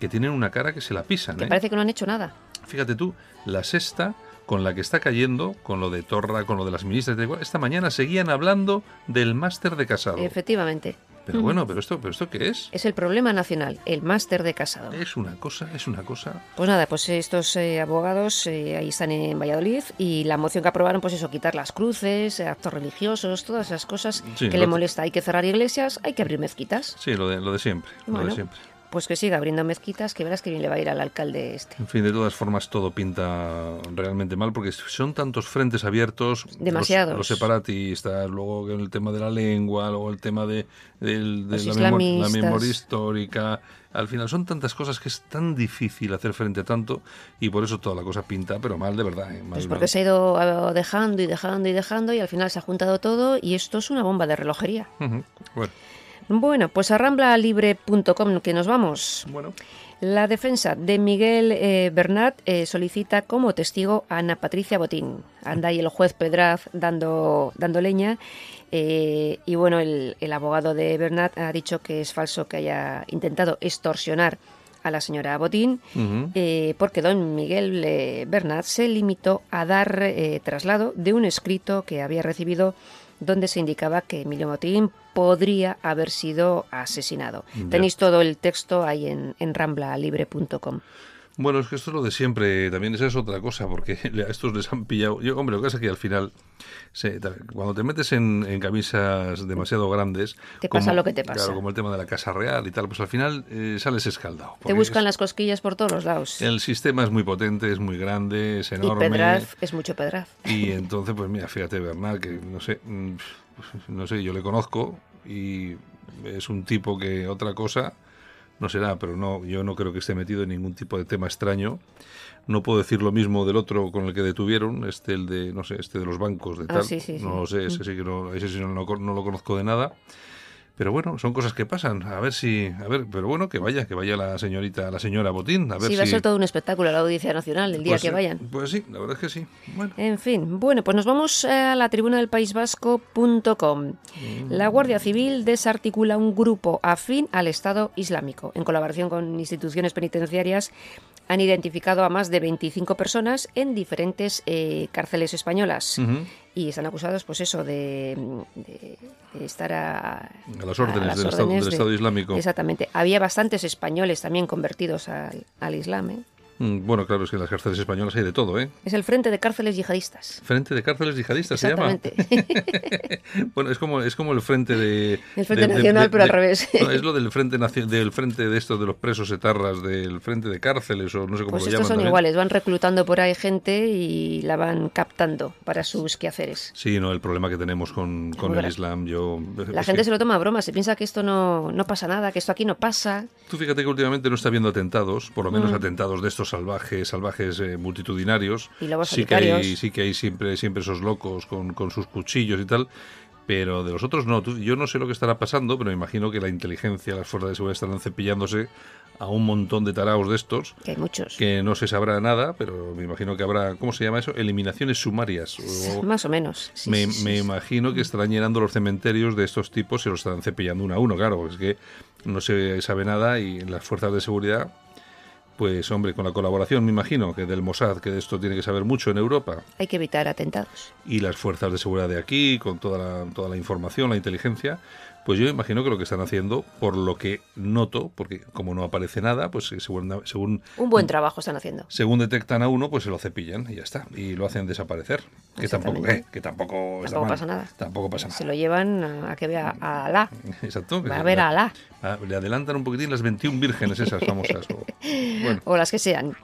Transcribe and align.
que 0.00 0.08
tienen 0.08 0.30
una 0.30 0.50
cara 0.50 0.72
que 0.72 0.80
se 0.80 0.94
la 0.94 1.02
pisan. 1.02 1.36
Que 1.36 1.44
¿eh? 1.44 1.48
parece 1.48 1.68
que 1.70 1.76
no 1.76 1.82
han 1.82 1.90
hecho 1.90 2.06
nada. 2.06 2.32
Fíjate 2.66 2.94
tú, 2.94 3.14
la 3.46 3.64
sexta, 3.64 4.14
con 4.46 4.64
la 4.64 4.74
que 4.74 4.80
está 4.80 5.00
cayendo, 5.00 5.54
con 5.62 5.80
lo 5.80 5.90
de 5.90 6.02
Torra, 6.02 6.44
con 6.44 6.56
lo 6.56 6.64
de 6.64 6.70
las 6.70 6.84
ministras, 6.84 7.18
esta 7.40 7.58
mañana 7.58 7.90
seguían 7.90 8.30
hablando 8.30 8.82
del 9.06 9.34
máster 9.34 9.76
de 9.76 9.86
casado. 9.86 10.18
Efectivamente. 10.18 10.96
Pero 11.30 11.42
bueno, 11.42 11.66
pero 11.66 11.78
esto, 11.80 11.98
pero 12.00 12.10
esto 12.12 12.30
qué 12.30 12.48
es? 12.48 12.68
Es 12.72 12.84
el 12.86 12.94
problema 12.94 13.32
nacional, 13.32 13.78
el 13.84 14.02
máster 14.02 14.42
de 14.42 14.54
casado. 14.54 14.92
Es 14.92 15.16
una 15.16 15.36
cosa, 15.36 15.68
es 15.74 15.86
una 15.86 16.02
cosa. 16.02 16.42
Pues 16.56 16.68
nada, 16.68 16.86
pues 16.86 17.08
estos 17.10 17.54
eh, 17.56 17.80
abogados 17.80 18.46
eh, 18.46 18.76
ahí 18.78 18.88
están 18.88 19.12
en 19.12 19.38
Valladolid 19.38 19.82
y 19.98 20.24
la 20.24 20.38
moción 20.38 20.62
que 20.62 20.68
aprobaron, 20.68 21.00
pues 21.02 21.12
eso, 21.12 21.30
quitar 21.30 21.54
las 21.54 21.72
cruces, 21.72 22.40
actos 22.40 22.72
religiosos, 22.72 23.44
todas 23.44 23.66
esas 23.66 23.84
cosas 23.84 24.24
Sí, 24.36 24.48
que 24.48 24.56
lo 24.56 24.62
le 24.64 24.66
molesta. 24.68 25.02
Hay 25.02 25.10
que 25.10 25.20
cerrar 25.20 25.44
iglesias, 25.44 26.00
hay 26.02 26.14
que 26.14 26.22
abrir 26.22 26.38
mezquitas. 26.38 26.96
Sí, 26.98 27.12
lo 27.14 27.28
de, 27.28 27.40
lo 27.40 27.52
de 27.52 27.58
siempre, 27.58 27.90
lo 28.06 28.12
Bueno. 28.14 28.28
de 28.30 28.34
siempre. 28.34 28.58
Pues 28.90 29.06
que 29.06 29.16
siga 29.16 29.36
abriendo 29.36 29.64
mezquitas, 29.64 30.14
que 30.14 30.24
verás 30.24 30.40
que 30.40 30.48
bien 30.50 30.62
le 30.62 30.68
va 30.68 30.76
a 30.76 30.78
ir 30.78 30.88
al 30.88 31.00
alcalde 31.00 31.54
este. 31.54 31.76
En 31.78 31.86
fin, 31.86 32.02
de 32.02 32.10
todas 32.12 32.34
formas 32.34 32.70
todo 32.70 32.90
pinta 32.90 33.76
realmente 33.94 34.34
mal 34.34 34.52
porque 34.54 34.72
son 34.72 35.12
tantos 35.12 35.46
frentes 35.46 35.84
abiertos. 35.84 36.46
Demasiados. 36.58 37.16
Los, 37.16 37.26
separatistas, 37.26 38.30
luego 38.30 38.70
el 38.70 38.88
tema 38.90 39.12
de 39.12 39.20
la 39.20 39.30
lengua, 39.30 39.88
luego 39.90 40.10
el 40.10 40.20
tema 40.20 40.46
de, 40.46 40.66
del- 41.00 41.48
de 41.48 41.64
Los 41.64 41.76
la, 41.76 41.90
memoria 41.90 42.70
histórica. 42.70 43.60
Al 43.92 44.06
final 44.06 44.28
son 44.28 44.44
tantas 44.44 44.74
cosas 44.74 45.00
que 45.00 45.08
es 45.08 45.22
tan 45.22 45.54
difícil 45.54 46.12
hacer 46.12 46.34
frente 46.34 46.60
a 46.60 46.64
tanto 46.64 47.00
y 47.40 47.48
por 47.50 47.64
eso 47.64 47.78
toda 47.80 47.96
la 47.96 48.02
cosa 48.02 48.22
pinta, 48.22 48.58
pero 48.58 48.76
mal 48.78 48.96
de 48.96 49.02
verdad. 49.02 49.34
¿eh? 49.34 49.42
Mal, 49.42 49.50
Pues 49.54 49.64
mal. 49.66 49.70
porque 49.70 49.88
se 49.88 49.98
ha 50.00 50.02
ido 50.02 50.72
dejando 50.74 51.22
y 51.22 51.26
dejando 51.26 51.68
y 51.68 51.72
dejando 51.72 52.12
y 52.12 52.20
al 52.20 52.28
final 52.28 52.50
se 52.50 52.58
ha 52.58 52.62
juntado 52.62 53.00
todo 53.00 53.38
y 53.40 53.54
esto 53.54 53.78
es 53.78 53.90
una 53.90 54.02
bomba 54.02 54.26
de 54.26 54.36
relojería. 54.36 54.88
Bueno, 54.98 55.72
Bueno, 56.28 56.68
pues 56.68 56.90
a 56.90 56.98
ramblalibre.com 56.98 58.40
que 58.40 58.54
nos 58.54 58.66
vamos. 58.66 59.26
Bueno. 59.30 59.52
La 60.00 60.28
defensa 60.28 60.76
de 60.76 60.98
Miguel 60.98 61.50
eh, 61.50 61.90
Bernat 61.92 62.40
eh, 62.46 62.66
solicita 62.66 63.22
como 63.22 63.52
testigo 63.54 64.04
a 64.08 64.18
Ana 64.18 64.36
Patricia 64.36 64.78
Botín. 64.78 65.24
Anda 65.42 65.68
ahí 65.70 65.80
el 65.80 65.88
juez 65.88 66.12
Pedraz 66.12 66.68
dando, 66.72 67.52
dando 67.56 67.80
leña. 67.80 68.18
eh, 68.70 69.40
y 69.44 69.54
bueno, 69.56 69.80
el, 69.80 70.16
el 70.20 70.32
abogado 70.32 70.74
de 70.74 70.96
Bernat 70.98 71.36
ha 71.36 71.50
dicho 71.52 71.80
que 71.80 72.00
es 72.00 72.12
falso 72.12 72.46
que 72.46 72.58
haya 72.58 73.04
intentado 73.08 73.58
extorsionar 73.60 74.38
a 74.82 74.90
la 74.90 75.00
señora 75.00 75.36
Botín, 75.38 75.80
eh, 76.34 76.74
porque 76.78 77.02
don 77.02 77.34
Miguel 77.34 77.82
eh, 77.84 78.24
Bernat 78.28 78.64
se 78.64 78.88
limitó 78.88 79.42
a 79.50 79.64
dar 79.66 80.02
eh, 80.02 80.40
traslado 80.44 80.92
de 80.96 81.12
un 81.12 81.24
escrito 81.24 81.82
que 81.82 82.00
había 82.02 82.22
recibido 82.22 82.74
donde 83.20 83.48
se 83.48 83.60
indicaba 83.60 84.00
que 84.00 84.22
Emilio 84.22 84.48
Botín 84.48 84.90
podría 85.14 85.78
haber 85.82 86.10
sido 86.10 86.66
asesinado. 86.70 87.44
Ya. 87.54 87.70
Tenéis 87.70 87.96
todo 87.96 88.20
el 88.20 88.36
texto 88.36 88.84
ahí 88.84 89.06
en, 89.06 89.34
en 89.38 89.54
ramblalibre.com. 89.54 90.80
Bueno, 91.40 91.60
es 91.60 91.68
que 91.68 91.76
esto 91.76 91.90
es 91.90 91.94
lo 91.94 92.02
de 92.02 92.10
siempre. 92.10 92.68
También 92.70 92.94
esa 92.96 93.06
es 93.06 93.14
otra 93.16 93.40
cosa, 93.40 93.68
porque 93.68 93.92
a 94.26 94.30
estos 94.30 94.52
les 94.52 94.70
han 94.72 94.84
pillado. 94.84 95.20
Yo, 95.22 95.38
hombre, 95.38 95.54
lo 95.56 95.62
que 95.62 95.66
pasa 95.66 95.76
es 95.76 95.80
que 95.80 95.88
al 95.88 95.96
final, 95.96 96.32
se- 96.92 97.20
cuando 97.52 97.74
te 97.74 97.82
metes 97.84 98.10
en, 98.12 98.44
en 98.46 98.58
camisas 98.60 99.46
demasiado 99.46 99.88
grandes. 99.88 100.36
Te 100.60 100.68
pasa 100.68 100.92
lo 100.92 101.04
que 101.04 101.12
te 101.12 101.22
pasa. 101.22 101.38
Claro, 101.44 101.54
como 101.54 101.68
el 101.68 101.74
tema 101.76 101.92
de 101.92 101.98
la 101.98 102.06
Casa 102.06 102.32
Real 102.32 102.66
y 102.66 102.72
tal, 102.72 102.88
pues 102.88 102.98
al 103.00 103.06
final 103.06 103.44
eh, 103.50 103.76
sales 103.78 104.04
escaldado. 104.06 104.56
Te 104.66 104.72
buscan 104.72 105.02
es- 105.02 105.04
las 105.04 105.16
cosquillas 105.16 105.60
por 105.60 105.76
todos 105.76 105.92
los 105.92 106.04
lados. 106.04 106.42
El 106.42 106.58
sistema 106.60 107.04
es 107.04 107.10
muy 107.10 107.22
potente, 107.22 107.70
es 107.70 107.78
muy 107.78 107.96
grande, 107.98 108.60
es 108.60 108.72
Y 108.72 108.74
enorme. 108.74 109.08
Pedraz 109.08 109.56
es 109.60 109.72
mucho 109.72 109.94
Pedraz. 109.94 110.28
Y 110.44 110.72
entonces, 110.72 111.14
pues 111.16 111.30
mira, 111.30 111.46
fíjate, 111.46 111.78
Bernal, 111.78 112.18
que 112.20 112.30
no 112.32 112.58
sé, 112.60 112.80
mm, 112.84 113.12
no 113.88 114.06
sé, 114.08 114.22
yo 114.24 114.32
le 114.32 114.42
conozco 114.42 114.98
y 115.24 115.76
es 116.24 116.48
un 116.48 116.64
tipo 116.64 116.98
que 116.98 117.28
otra 117.28 117.54
cosa 117.54 117.92
no 118.60 118.68
será, 118.68 118.98
pero 118.98 119.16
no, 119.16 119.44
yo 119.44 119.62
no 119.64 119.74
creo 119.74 119.92
que 119.92 119.98
esté 120.00 120.14
metido 120.14 120.42
en 120.42 120.48
ningún 120.50 120.74
tipo 120.74 120.98
de 120.98 121.04
tema 121.04 121.26
extraño. 121.26 121.78
No 122.46 122.62
puedo 122.62 122.78
decir 122.78 123.02
lo 123.02 123.12
mismo 123.12 123.44
del 123.44 123.56
otro 123.56 123.92
con 123.92 124.06
el 124.06 124.14
que 124.14 124.22
detuvieron, 124.22 124.88
este 124.88 125.12
el 125.14 125.26
de, 125.26 125.52
no 125.52 125.64
sé, 125.64 125.76
este 125.78 125.98
de 125.98 126.06
los 126.06 126.18
bancos 126.18 126.58
de 126.58 126.64
Ah, 126.64 126.74
tal. 126.74 126.84
sí, 126.84 126.98
sí, 126.98 127.18
no 127.20 127.40
lo 127.40 127.46
sé, 127.46 127.66
ese 127.66 127.84
sí 127.84 127.94
que 127.96 128.02
no, 128.04 128.32
ese 128.32 128.48
sí 128.48 128.58
no, 128.58 128.68
no 128.68 129.14
lo 129.14 129.24
conozco 129.24 129.56
de 129.56 129.64
nada. 129.64 129.92
Pero 130.78 130.92
bueno, 130.92 131.18
son 131.18 131.32
cosas 131.32 131.52
que 131.52 131.66
pasan. 131.66 132.04
A 132.04 132.20
ver 132.20 132.32
si, 132.32 132.68
a 132.68 132.86
ver, 132.86 133.04
pero 133.10 133.26
bueno, 133.26 133.48
que 133.48 133.58
vaya, 133.58 133.86
que 133.86 133.94
vaya 133.94 134.16
la 134.16 134.38
señorita, 134.38 134.90
la 134.92 135.00
señora 135.00 135.32
Botín, 135.32 135.70
a 135.72 135.74
ver 135.74 135.82
Sí, 135.82 135.88
si 135.88 135.96
va 135.96 136.04
a 136.04 136.06
ser 136.06 136.22
todo 136.22 136.36
un 136.36 136.44
espectáculo 136.44 136.92
la 136.92 137.00
Audiencia 137.00 137.32
Nacional 137.32 137.74
el 137.74 137.82
día 137.82 137.94
Pues 137.94 138.02
que 138.02 138.10
vayan. 138.12 138.38
Pues 138.38 138.70
sí, 138.70 138.84
la 138.90 139.00
verdad 139.00 139.16
es 139.16 139.20
que 139.20 139.28
sí. 139.28 139.46
Bueno. 139.74 139.92
En 139.96 140.18
fin, 140.18 140.60
bueno, 140.60 140.84
pues 140.84 140.94
nos 140.94 141.04
vamos 141.04 141.44
a 141.44 141.74
la 141.74 141.88
tribuna 141.88 142.18
del 142.18 142.28
País 142.28 142.52
Vasco.com. 142.52 143.94
La 144.48 144.68
Guardia 144.68 145.00
Civil 145.00 145.44
desarticula 145.44 146.16
un 146.16 146.36
grupo 146.36 146.78
afín 146.84 147.28
al 147.32 147.48
Estado 147.48 147.90
Islámico. 147.96 148.52
En 148.54 148.62
colaboración 148.62 149.08
con 149.08 149.38
instituciones 149.40 149.92
penitenciarias 149.92 150.70
han 151.28 151.40
identificado 151.40 152.04
a 152.04 152.08
más 152.08 152.30
de 152.30 152.40
25 152.40 152.96
personas 152.96 153.48
en 153.54 153.74
diferentes 153.74 154.42
eh, 154.46 154.88
cárceles 154.92 155.34
españolas. 155.34 156.00
Y 156.54 156.70
están 156.70 156.86
acusados, 156.86 157.22
pues 157.24 157.40
eso, 157.40 157.62
de, 157.62 158.16
de- 158.56 158.98
de 159.34 159.44
estar 159.44 159.72
a, 159.72 160.16
A 160.18 160.66
las 160.66 160.80
órdenes 160.80 161.06
las 161.06 161.18
del 161.18 161.28
Estado- 161.28 161.48
del 161.48 161.62
de- 161.64 161.68
Estado 161.70 161.92
Islámico. 161.92 162.36
Exactamente. 162.36 162.88
Había 162.92 163.20
bastantes 163.20 163.62
españoles 163.62 164.20
también 164.22 164.46
convertidos 164.46 165.08
al, 165.08 165.44
al 165.60 165.74
Islam. 165.74 166.10
¿eh? 166.10 166.18
Mm, 166.58 166.86
Bueno, 166.86 167.06
claro, 167.06 167.24
es 167.24 167.30
que 167.30 167.36
en 167.36 167.40
las 167.42 167.50
cárceles 167.50 167.78
españolas 167.78 168.14
hay 168.16 168.24
de 168.24 168.32
todo, 168.32 168.58
¿eh? 168.58 168.68
Es 168.84 168.92
el 168.92 169.04
Frente 169.04 169.30
de 169.30 169.38
Cárceles 169.38 169.76
Yihadistas. 169.76 170.40
Frente 170.44 170.74
de 170.74 170.82
cárceles 170.82 171.16
yihadistas 171.16 171.60
se 171.60 171.68
llama. 171.70 171.92
Exactamente. 171.92 173.22
Bueno, 173.54 173.70
es 173.70 173.78
como, 173.78 174.00
es 174.02 174.16
como 174.16 174.32
el 174.32 174.40
frente 174.40 174.76
de... 174.76 175.20
El 175.36 175.44
Frente 175.46 175.68
Nacional, 175.68 176.10
pero 176.10 176.24
al 176.24 176.28
revés. 176.30 176.68
No, 176.80 176.90
es 176.90 177.02
lo 177.02 177.12
del 177.12 177.30
frente, 177.30 177.58
del 177.58 178.12
frente 178.12 178.48
de 178.48 178.56
estos 178.58 178.80
de 178.80 178.86
los 178.86 178.96
presos 178.96 179.30
etarras, 179.30 179.82
del 179.82 180.20
frente 180.20 180.48
de 180.48 180.60
cárceles 180.60 181.14
o 181.14 181.26
no 181.26 181.36
sé 181.36 181.44
cómo 181.44 181.52
Pues 181.58 181.64
lo 181.64 181.68
estos 181.68 181.72
llaman. 181.72 181.82
son 181.82 181.88
también. 181.88 182.08
iguales, 182.08 182.36
van 182.36 182.50
reclutando 182.50 183.04
por 183.04 183.20
ahí 183.20 183.34
gente 183.34 183.86
y 183.86 184.42
la 184.42 184.56
van 184.56 184.88
captando 184.88 185.54
para 185.64 185.84
sus 185.84 186.16
quehaceres. 186.16 186.72
Sí, 186.74 186.98
no, 187.00 187.12
el 187.12 187.20
problema 187.20 187.48
que 187.50 187.56
tenemos 187.56 187.92
con, 187.92 188.32
con 188.32 188.56
el 188.58 188.66
Islam, 188.66 189.06
yo... 189.06 189.40
La 189.70 189.82
gente 189.84 190.00
que- 190.00 190.04
se 190.04 190.10
lo 190.10 190.18
toma 190.18 190.34
a 190.36 190.38
broma, 190.38 190.62
se 190.62 190.72
piensa 190.72 190.96
que 190.96 191.04
esto 191.04 191.22
no, 191.22 191.70
no 191.72 191.86
pasa 191.86 192.08
nada, 192.08 192.32
que 192.32 192.38
esto 192.38 192.52
aquí 192.52 192.64
no 192.64 192.76
pasa. 192.76 193.26
Tú 193.50 193.56
fíjate 193.58 193.82
que 193.82 193.88
últimamente 193.88 194.28
no 194.30 194.34
está 194.36 194.48
habiendo 194.48 194.70
atentados, 194.70 195.30
por 195.30 195.44
lo 195.44 195.50
menos 195.52 195.70
Mm. 195.70 195.74
atentados 195.74 196.22
de 196.22 196.28
estos 196.28 196.47
salvajes, 196.50 197.08
salvajes 197.08 197.60
eh, 197.60 197.76
multitudinarios. 197.76 198.70
Y 198.80 198.88
lobos 198.88 199.08
sí 199.08 199.24
que 199.24 199.34
hay, 199.34 199.76
sí 199.76 199.90
que 199.90 200.02
hay 200.02 200.14
siempre, 200.14 200.56
siempre 200.56 200.82
esos 200.82 201.00
locos 201.00 201.46
con, 201.46 201.74
con 201.74 201.90
sus 201.90 202.06
cuchillos 202.06 202.60
y 202.60 202.64
tal. 202.64 202.88
Pero 203.46 203.82
de 203.82 203.92
los 203.92 204.02
otros 204.02 204.26
no. 204.26 204.42
Yo 204.42 204.76
no 204.76 204.86
sé 204.86 204.98
lo 204.98 205.06
que 205.06 205.12
estará 205.12 205.38
pasando, 205.38 205.78
pero 205.78 205.88
me 205.88 205.94
imagino 205.94 206.30
que 206.30 206.38
la 206.40 206.48
inteligencia, 206.48 207.14
las 207.14 207.26
fuerzas 207.26 207.48
de 207.50 207.56
seguridad 207.56 207.72
estarán 207.72 207.98
cepillándose 208.00 208.68
a 209.20 209.26
un 209.26 209.46
montón 209.46 209.84
de 209.86 209.94
taraos 209.94 210.28
de 210.28 210.36
estos. 210.36 210.74
Que 210.84 210.90
hay 210.92 210.96
muchos. 210.98 211.34
Que 211.38 211.62
no 211.62 211.74
se 211.74 211.88
sabrá 211.88 212.20
nada, 212.20 212.52
pero 212.52 212.94
me 212.94 213.04
imagino 213.04 213.38
que 213.38 213.42
habrá, 213.42 213.74
¿cómo 213.76 213.94
se 213.94 214.04
llama 214.04 214.18
eso? 214.18 214.32
Eliminaciones 214.36 215.00
sumarias. 215.00 215.56
o- 215.96 216.02
Más 216.02 216.26
o 216.26 216.28
menos. 216.28 216.70
Sí, 216.74 216.90
me, 216.90 217.06
sí, 217.06 217.24
me 217.24 217.36
sí. 217.36 217.42
imagino 217.42 217.94
que 217.94 218.02
estarán 218.02 218.30
llenando 218.30 218.60
los 218.60 218.72
cementerios 218.72 219.34
de 219.34 219.44
estos 219.44 219.70
tipos 219.70 220.04
y 220.04 220.10
los 220.10 220.20
estarán 220.20 220.42
cepillando 220.42 220.84
uno 220.84 220.94
a 220.94 220.98
uno, 220.98 221.16
claro, 221.16 221.48
es 221.48 221.56
que 221.56 221.78
no 222.26 222.42
se 222.42 222.82
sabe 222.82 223.06
nada 223.06 223.40
y 223.40 223.60
las 223.60 223.82
fuerzas 223.82 224.12
de 224.12 224.20
seguridad, 224.20 224.72
pues 225.58 225.90
hombre, 225.90 226.14
con 226.14 226.24
la 226.24 226.32
colaboración, 226.32 226.84
me 226.84 226.92
imagino, 226.92 227.34
que 227.34 227.44
del 227.44 227.60
Mossad, 227.62 227.98
que 227.98 228.10
de 228.10 228.18
esto 228.20 228.38
tiene 228.38 228.54
que 228.54 228.62
saber 228.62 228.84
mucho 228.84 229.10
en 229.10 229.18
Europa, 229.18 229.56
Hay 229.78 229.88
que 229.88 229.96
evitar 229.96 230.28
atentados. 230.28 230.92
y 231.04 231.18
las 231.18 231.36
fuerzas 231.36 231.72
de 231.72 231.78
seguridad 231.78 232.08
de 232.08 232.16
aquí, 232.16 232.60
con 232.60 232.78
toda 232.78 232.98
la, 233.24 233.30
toda 233.34 233.48
la 233.48 233.56
información, 233.56 234.08
la 234.08 234.16
inteligencia, 234.16 234.78
pues 235.28 235.38
yo 235.38 235.46
imagino 235.46 235.84
que 235.84 235.90
lo 235.90 235.98
que 235.98 236.04
están 236.04 236.22
haciendo, 236.22 236.64
por 236.80 236.96
lo 236.96 237.16
que 237.16 237.42
noto, 237.54 238.10
porque 238.14 238.40
como 238.54 238.74
no 238.74 238.82
aparece 238.82 239.20
nada, 239.20 239.50
pues 239.50 239.70
eh, 239.72 239.80
según, 239.80 240.22
según 240.24 240.62
Un 240.78 240.88
buen 240.88 241.06
trabajo 241.06 241.40
están 241.40 241.54
haciendo. 241.54 241.84
según 241.88 242.18
detectan 242.18 242.62
a 242.62 242.68
uno, 242.68 242.88
pues 242.88 243.04
se 243.04 243.10
lo 243.10 243.18
cepillan 243.18 243.66
y 243.70 243.74
ya 243.74 243.82
está. 243.82 244.06
Y 244.16 244.36
lo 244.36 244.46
hacen 244.46 244.66
desaparecer. 244.66 245.22
Que 245.60 245.68
tampoco, 245.68 246.06
eh, 246.06 246.24
que 246.32 246.40
tampoco, 246.40 247.00
está 247.04 247.10
Tampoco 247.16 247.20
mal. 247.20 247.28
pasa 247.28 247.44
nada. 247.46 247.68
Tampoco 247.76 248.08
pasa 248.08 248.28
nada. 248.28 248.38
Se 248.38 248.44
lo 248.44 248.54
llevan 248.54 249.04
a, 249.04 249.32
a 249.32 249.36
que 249.36 249.48
vea 249.48 249.76
a 249.80 250.06
Alá. 250.06 250.30
Exacto. 250.62 251.02
Va 251.02 251.16
a 251.18 251.22
ver 251.22 251.40
a 251.40 251.48
Alá. 251.50 251.72
Ah, 252.02 252.16
le 252.26 252.34
adelantan 252.34 252.76
un 252.76 252.84
poquitín 252.84 253.10
las 253.10 253.20
21 253.20 253.60
vírgenes 253.60 254.00
esas 254.00 254.24
famosas. 254.24 254.66
o- 254.70 254.86
bueno, 255.42 255.60
O 255.64 255.76
las 255.76 255.90
que 255.90 255.98
sean. 255.98 256.36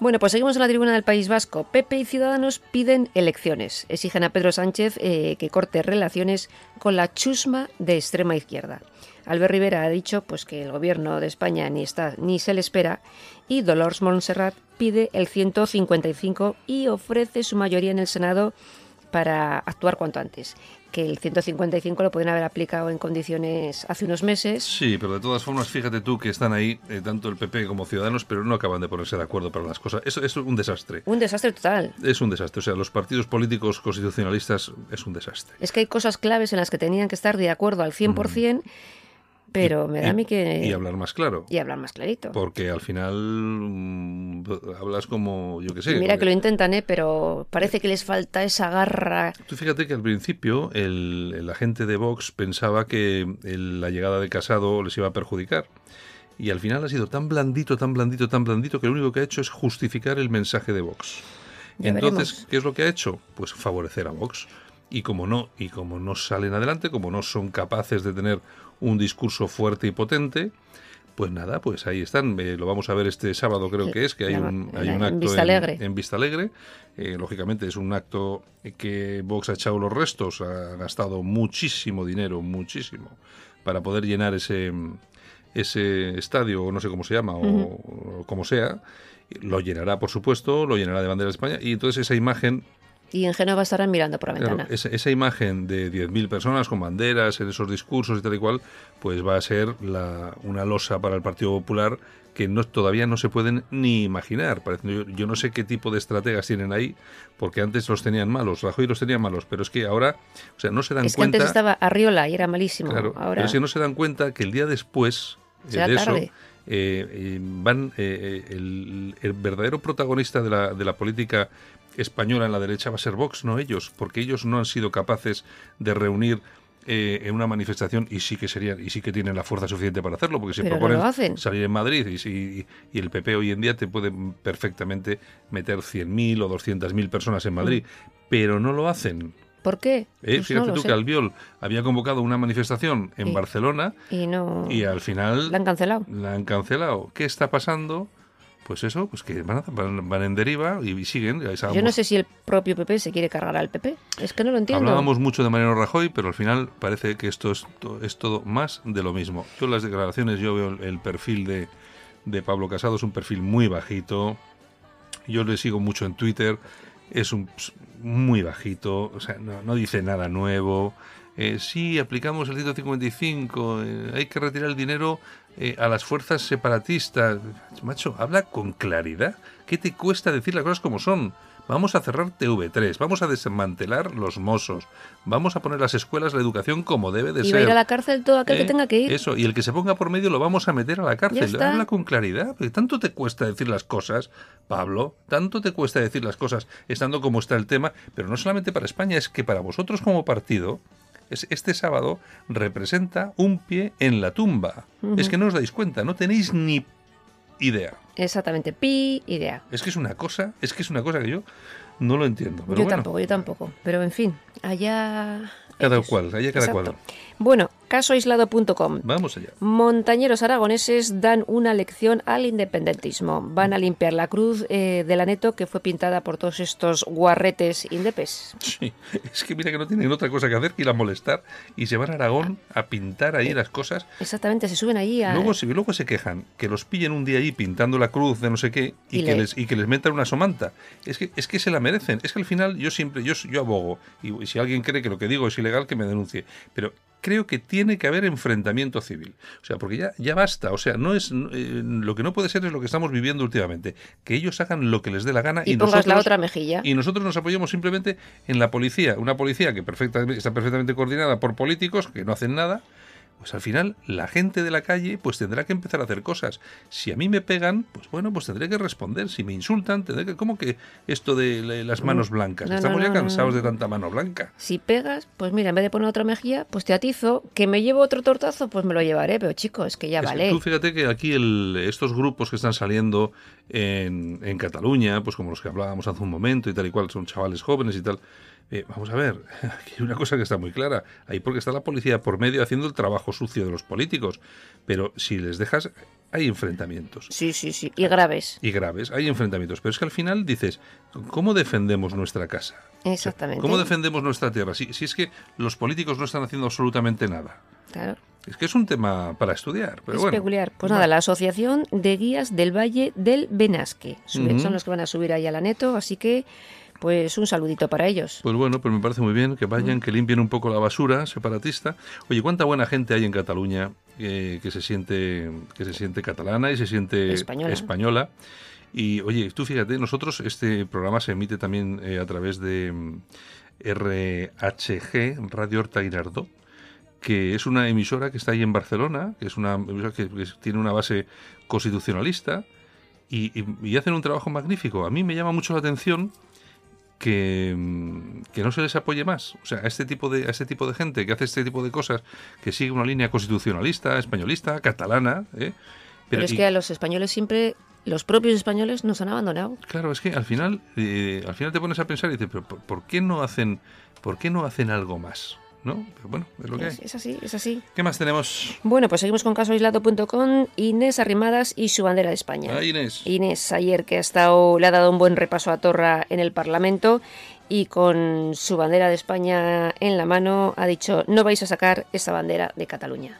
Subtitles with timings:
[0.00, 1.64] Bueno, pues seguimos en la tribuna del País Vasco.
[1.64, 3.84] PP y Ciudadanos piden elecciones.
[3.88, 8.80] Exigen a Pedro Sánchez eh, que corte relaciones con la chusma de extrema izquierda.
[9.26, 12.60] Albert Rivera ha dicho pues, que el gobierno de España ni está ni se le
[12.60, 13.00] espera
[13.48, 18.54] y Dolores Montserrat pide el 155 y ofrece su mayoría en el Senado
[19.10, 20.54] para actuar cuanto antes.
[20.90, 24.64] Que el 155 lo pueden haber aplicado en condiciones hace unos meses.
[24.64, 27.84] sí, pero de todas formas, fíjate tú que están ahí, eh, tanto el PP como
[27.84, 30.02] Ciudadanos, pero no acaban de ponerse de acuerdo para las cosas.
[30.04, 31.02] Eso, es un desastre.
[31.04, 31.94] Un desastre total.
[32.02, 32.60] Es un desastre.
[32.60, 35.56] O sea, los partidos políticos constitucionalistas es un desastre.
[35.60, 38.62] Es que hay cosas claves en las que tenían que estar de acuerdo al 100%,
[39.52, 40.62] pero me da a mí que...
[40.66, 41.46] Y hablar más claro.
[41.48, 42.32] y hablar más clarito.
[42.32, 44.42] Porque al final mm,
[44.80, 45.92] hablas como, yo qué sé.
[45.92, 46.82] Y mira porque- que lo intentan, ¿eh?
[46.82, 49.32] pero parece que les falta esa garra.
[49.46, 54.20] Tú fíjate que al principio el, el agente de Vox pensaba que el- la llegada
[54.20, 55.66] de Casado les iba a perjudicar.
[56.38, 59.20] Y al final ha sido tan blandito, tan blandito, tan blandito que lo único que
[59.20, 61.20] ha hecho es justificar el mensaje de Vox.
[61.78, 62.46] Ya Entonces, veremos.
[62.50, 63.18] ¿qué es lo que ha hecho?
[63.34, 64.46] Pues favorecer a Vox.
[64.90, 68.40] Y como no, y como no salen adelante, como no son capaces de tener
[68.80, 70.50] un discurso fuerte y potente,
[71.14, 72.38] pues nada, pues ahí están.
[72.38, 74.88] Eh, lo vamos a ver este sábado, creo que es, que hay un, en hay
[74.88, 75.26] un en acto
[75.80, 76.50] en Vista Alegre.
[76.96, 78.44] Eh, lógicamente es un acto
[78.76, 83.10] que Vox ha echado los restos, ha gastado muchísimo dinero, muchísimo,
[83.64, 84.72] para poder llenar ese,
[85.54, 88.82] ese estadio, o no sé cómo se llama, o, o como sea.
[89.42, 92.64] Lo llenará, por supuesto, lo llenará de bandera de España, y entonces esa imagen
[93.10, 94.74] Y en Génova estarán mirando por la Claro, ventana.
[94.74, 98.60] esa, esa imagen de 10.000 personas con banderas en esos discursos y tal y cual,
[99.00, 101.98] pues va a ser la, una losa para el Partido Popular
[102.34, 104.62] que no, todavía no se pueden ni imaginar.
[104.84, 106.94] Yo, yo no sé qué tipo de estrategas tienen ahí,
[107.36, 110.14] porque antes los tenían malos, Rajoy los tenía malos, pero es que ahora,
[110.56, 111.38] o sea, no se dan Es que cuenta...
[111.38, 112.90] antes estaba Arriola y era malísimo.
[112.92, 115.94] Claro, Ahora pero es que no se dan cuenta que el día después Será de
[115.96, 116.32] eso tarde.
[116.68, 121.48] Eh, van eh, eh, el, el verdadero protagonista de la, de la política
[121.96, 124.90] española en la derecha va a ser Vox, no ellos, porque ellos no han sido
[124.92, 125.44] capaces
[125.78, 126.40] de reunir
[126.86, 130.00] eh, en una manifestación y sí que serían y sí que tienen la fuerza suficiente
[130.00, 130.98] para hacerlo, porque se Pero proponen
[131.36, 135.18] salir en Madrid y, si- y el PP hoy en día te puede perfectamente
[135.50, 137.84] meter 100.000 o 200.000 personas en Madrid,
[138.30, 139.34] pero no lo hacen.
[139.70, 140.06] ¿Por qué?
[140.22, 140.88] Eh, Pues Fíjate no tú sé.
[140.88, 143.34] que Albiol había convocado una manifestación en.
[143.34, 144.66] Barcelona Y no...
[144.70, 146.04] y al final La han cancelado.
[146.10, 147.10] la han cancelado.
[147.14, 148.08] ¿Qué está pasando?
[148.66, 151.40] Pues eso, pues que van, a- van, van en deriva y, siguen.
[151.40, 153.96] Yo no sé si el propio PP se quiere cargar al PP.
[154.20, 154.84] Es que no lo entiendo.
[154.84, 158.42] Hablábamos mucho de Mariano Rajoy, pero al final parece que esto es, to- es todo
[158.44, 159.46] más de lo mismo.
[159.58, 161.68] Yo en las declaraciones, yo veo el, el perfil de,
[162.26, 164.36] de Pablo Casado, es un perfil muy bajito.
[165.26, 166.58] Yo le sigo mucho en Twitter,
[167.10, 167.48] es un
[168.00, 170.94] muy bajito, o sea, no, dice nada nuevo.
[171.36, 175.20] Eh, sí, aplicamos el 155, eh, hay que retirar el dinero
[175.56, 177.38] eh, a las fuerzas separatistas.
[177.82, 179.36] Macho, habla con claridad.
[179.66, 181.32] ¿Qué te cuesta decir las cosas como son?
[181.68, 184.88] Vamos a cerrar TV3, vamos a desmantelar los mozos,
[185.26, 187.54] vamos a poner las escuelas, la educación como debe de y ser.
[187.54, 188.60] va a ir a la cárcel todo aquel ¿Eh?
[188.60, 189.12] que tenga que ir.
[189.12, 191.60] Eso, y el que se ponga por medio lo vamos a meter a la cárcel.
[191.62, 192.48] Habla con claridad.
[192.56, 194.30] porque Tanto te cuesta decir las cosas,
[194.66, 198.72] Pablo, tanto te cuesta decir las cosas estando como está el tema, pero no solamente
[198.72, 200.80] para España, es que para vosotros como partido,
[201.28, 204.86] es, este sábado representa un pie en la tumba.
[205.18, 206.84] Es que no os dais cuenta, no tenéis ni
[207.60, 207.94] idea.
[208.16, 209.62] Exactamente, pi idea.
[209.70, 211.42] Es que es una cosa, es que es una cosa que yo
[212.00, 212.64] no lo entiendo.
[212.66, 213.72] Pero yo bueno, tampoco, yo tampoco.
[213.82, 215.50] Pero en fin, allá.
[215.78, 216.82] Cada cual, allá cada Exacto.
[216.92, 216.96] cual.
[217.40, 219.00] Bueno, casoaislado.com.
[219.04, 219.50] Vamos allá.
[219.60, 223.40] Montañeros aragoneses dan una lección al independentismo.
[223.42, 227.04] Van a limpiar la cruz eh, de la Neto que fue pintada por todos estos
[227.04, 228.56] guarretes indepes.
[228.58, 228.92] Sí,
[229.32, 231.42] es que mira que no tienen otra cosa que hacer que ir a molestar
[231.76, 234.04] y se van a Aragón a pintar ahí las cosas.
[234.18, 235.32] Exactamente, se suben allí a...
[235.34, 238.50] Luego, se- luego se quejan que los pillen un día allí pintando la cruz de
[238.50, 240.72] no sé qué y, Y que, le- les, y que les metan una somanta.
[241.06, 242.18] Es que, es que se la merecen.
[242.24, 243.98] Es que al final yo siempre, yo, yo abogo.
[244.24, 246.44] Y, si alguien cree que lo que digo es ilegal, que me denuncie.
[246.74, 249.34] Pero creo que tiene que haber enfrentamiento civil.
[249.62, 250.72] O sea, porque ya, ya basta.
[250.72, 253.44] O sea, no es eh, lo que no puede ser es lo que estamos viviendo
[253.44, 253.94] últimamente.
[254.24, 256.38] Que ellos hagan lo que les dé la gana Y y, pongas nosotros, la otra
[256.38, 256.80] mejilla.
[256.84, 259.16] y nosotros nos apoyamos simplemente en la policía.
[259.18, 262.82] Una policía que está perfectamente coordinada por políticos que no hacen nada.
[263.38, 266.60] Pues al final la gente de la calle pues tendrá que empezar a hacer cosas.
[266.88, 269.28] Si a mí me pegan, pues bueno, pues tendré que responder.
[269.28, 270.34] Si me insultan, tendré que...
[270.36, 272.68] ¿Cómo que esto de las manos blancas?
[272.68, 274.52] No, Estamos ya no, cansados de tanta mano blanca.
[274.56, 277.44] Si pegas, pues mira, en vez de poner otra mejilla, pues te atizo.
[277.54, 279.38] Que me llevo otro tortazo, pues me lo llevaré.
[279.38, 280.50] Pero chico, es que ya Es que vale.
[280.50, 283.30] tú fíjate que aquí el- estos grupos que están saliendo
[283.68, 287.08] en, en Cataluña, pues como los que hablábamos hace un momento y tal y cual,
[287.10, 288.18] son chavales jóvenes y tal.
[288.70, 291.04] Eh, vamos a ver, aquí hay una cosa que está muy clara.
[291.26, 294.40] Ahí porque está la policía por medio haciendo el trabajo sucio de los políticos.
[294.86, 295.90] Pero si les dejas,
[296.32, 297.28] hay enfrentamientos.
[297.30, 297.92] Sí, sí, sí.
[297.96, 298.58] Y graves.
[298.60, 299.80] Y graves, hay enfrentamientos.
[299.80, 300.80] Pero es que al final dices,
[301.28, 302.74] ¿cómo defendemos nuestra casa?
[303.04, 303.62] Exactamente.
[303.62, 304.74] ¿Cómo defendemos nuestra tierra?
[304.74, 307.60] Si, si es que los políticos no están haciendo absolutamente nada.
[307.90, 308.16] Claro.
[308.46, 310.00] Es que es un tema para estudiar.
[310.06, 310.72] Pero es bueno, peculiar.
[310.76, 314.16] Pues nada, la Asociación de Guías del Valle del Benasque.
[314.26, 316.46] Son los que van a subir ahí a la neto, así que
[316.98, 318.40] pues un saludito para ellos.
[318.42, 321.26] Pues bueno, pues me parece muy bien que vayan, que limpien un poco la basura
[321.26, 321.96] separatista.
[322.28, 326.70] Oye, cuánta buena gente hay en Cataluña eh, que se siente que se siente catalana
[326.72, 327.72] y se siente Española.
[327.72, 328.28] española.
[328.92, 333.20] Y oye, tú fíjate, nosotros este programa se emite también eh, a través de mm,
[333.84, 336.46] RHG, Radio Horta Guinardó,
[337.20, 340.44] que es una emisora que está ahí en Barcelona, que es una emisora que, que
[340.60, 341.26] tiene una base
[341.66, 342.64] constitucionalista
[343.28, 345.04] y, y- y hacen un trabajo magnífico.
[345.04, 346.32] A mí me llama mucho la atención
[347.18, 349.54] que, mm, que no se les apoye más.
[349.62, 351.82] O sea, a este tipo de a este tipo de gente que hace este tipo
[351.82, 352.22] de cosas,
[352.62, 355.72] que sigue una línea constitucionalista, españolista, catalana, ¿eh?
[356.30, 359.76] Pero, es y- que a los españoles siempre, los propios españoles nos han abandonado.
[359.88, 362.64] Claro, es que al final, eh, al final te pones a pensar y dices, pero
[362.64, 363.80] ¿por, por qué no hacen,
[364.22, 365.58] por qué no hacen algo más?
[365.84, 366.04] ¿No?
[366.16, 367.06] Pero bueno, es lo que Es, hay.
[367.06, 367.82] es así, es así.
[367.94, 368.76] ¿Qué más tenemos?
[368.82, 370.66] Bueno, pues seguimos con casoaislado.com.
[370.76, 372.72] Inés Arrimadas y su bandera de España.
[372.76, 373.22] Ah, Inés.
[373.24, 376.52] Inés, ayer que ha estado, le ha dado un buen repaso a Torra en el
[376.52, 377.20] Parlamento
[377.68, 382.06] y con su bandera de España en la mano ha dicho, no vais a sacar
[382.12, 383.38] esa bandera de Cataluña.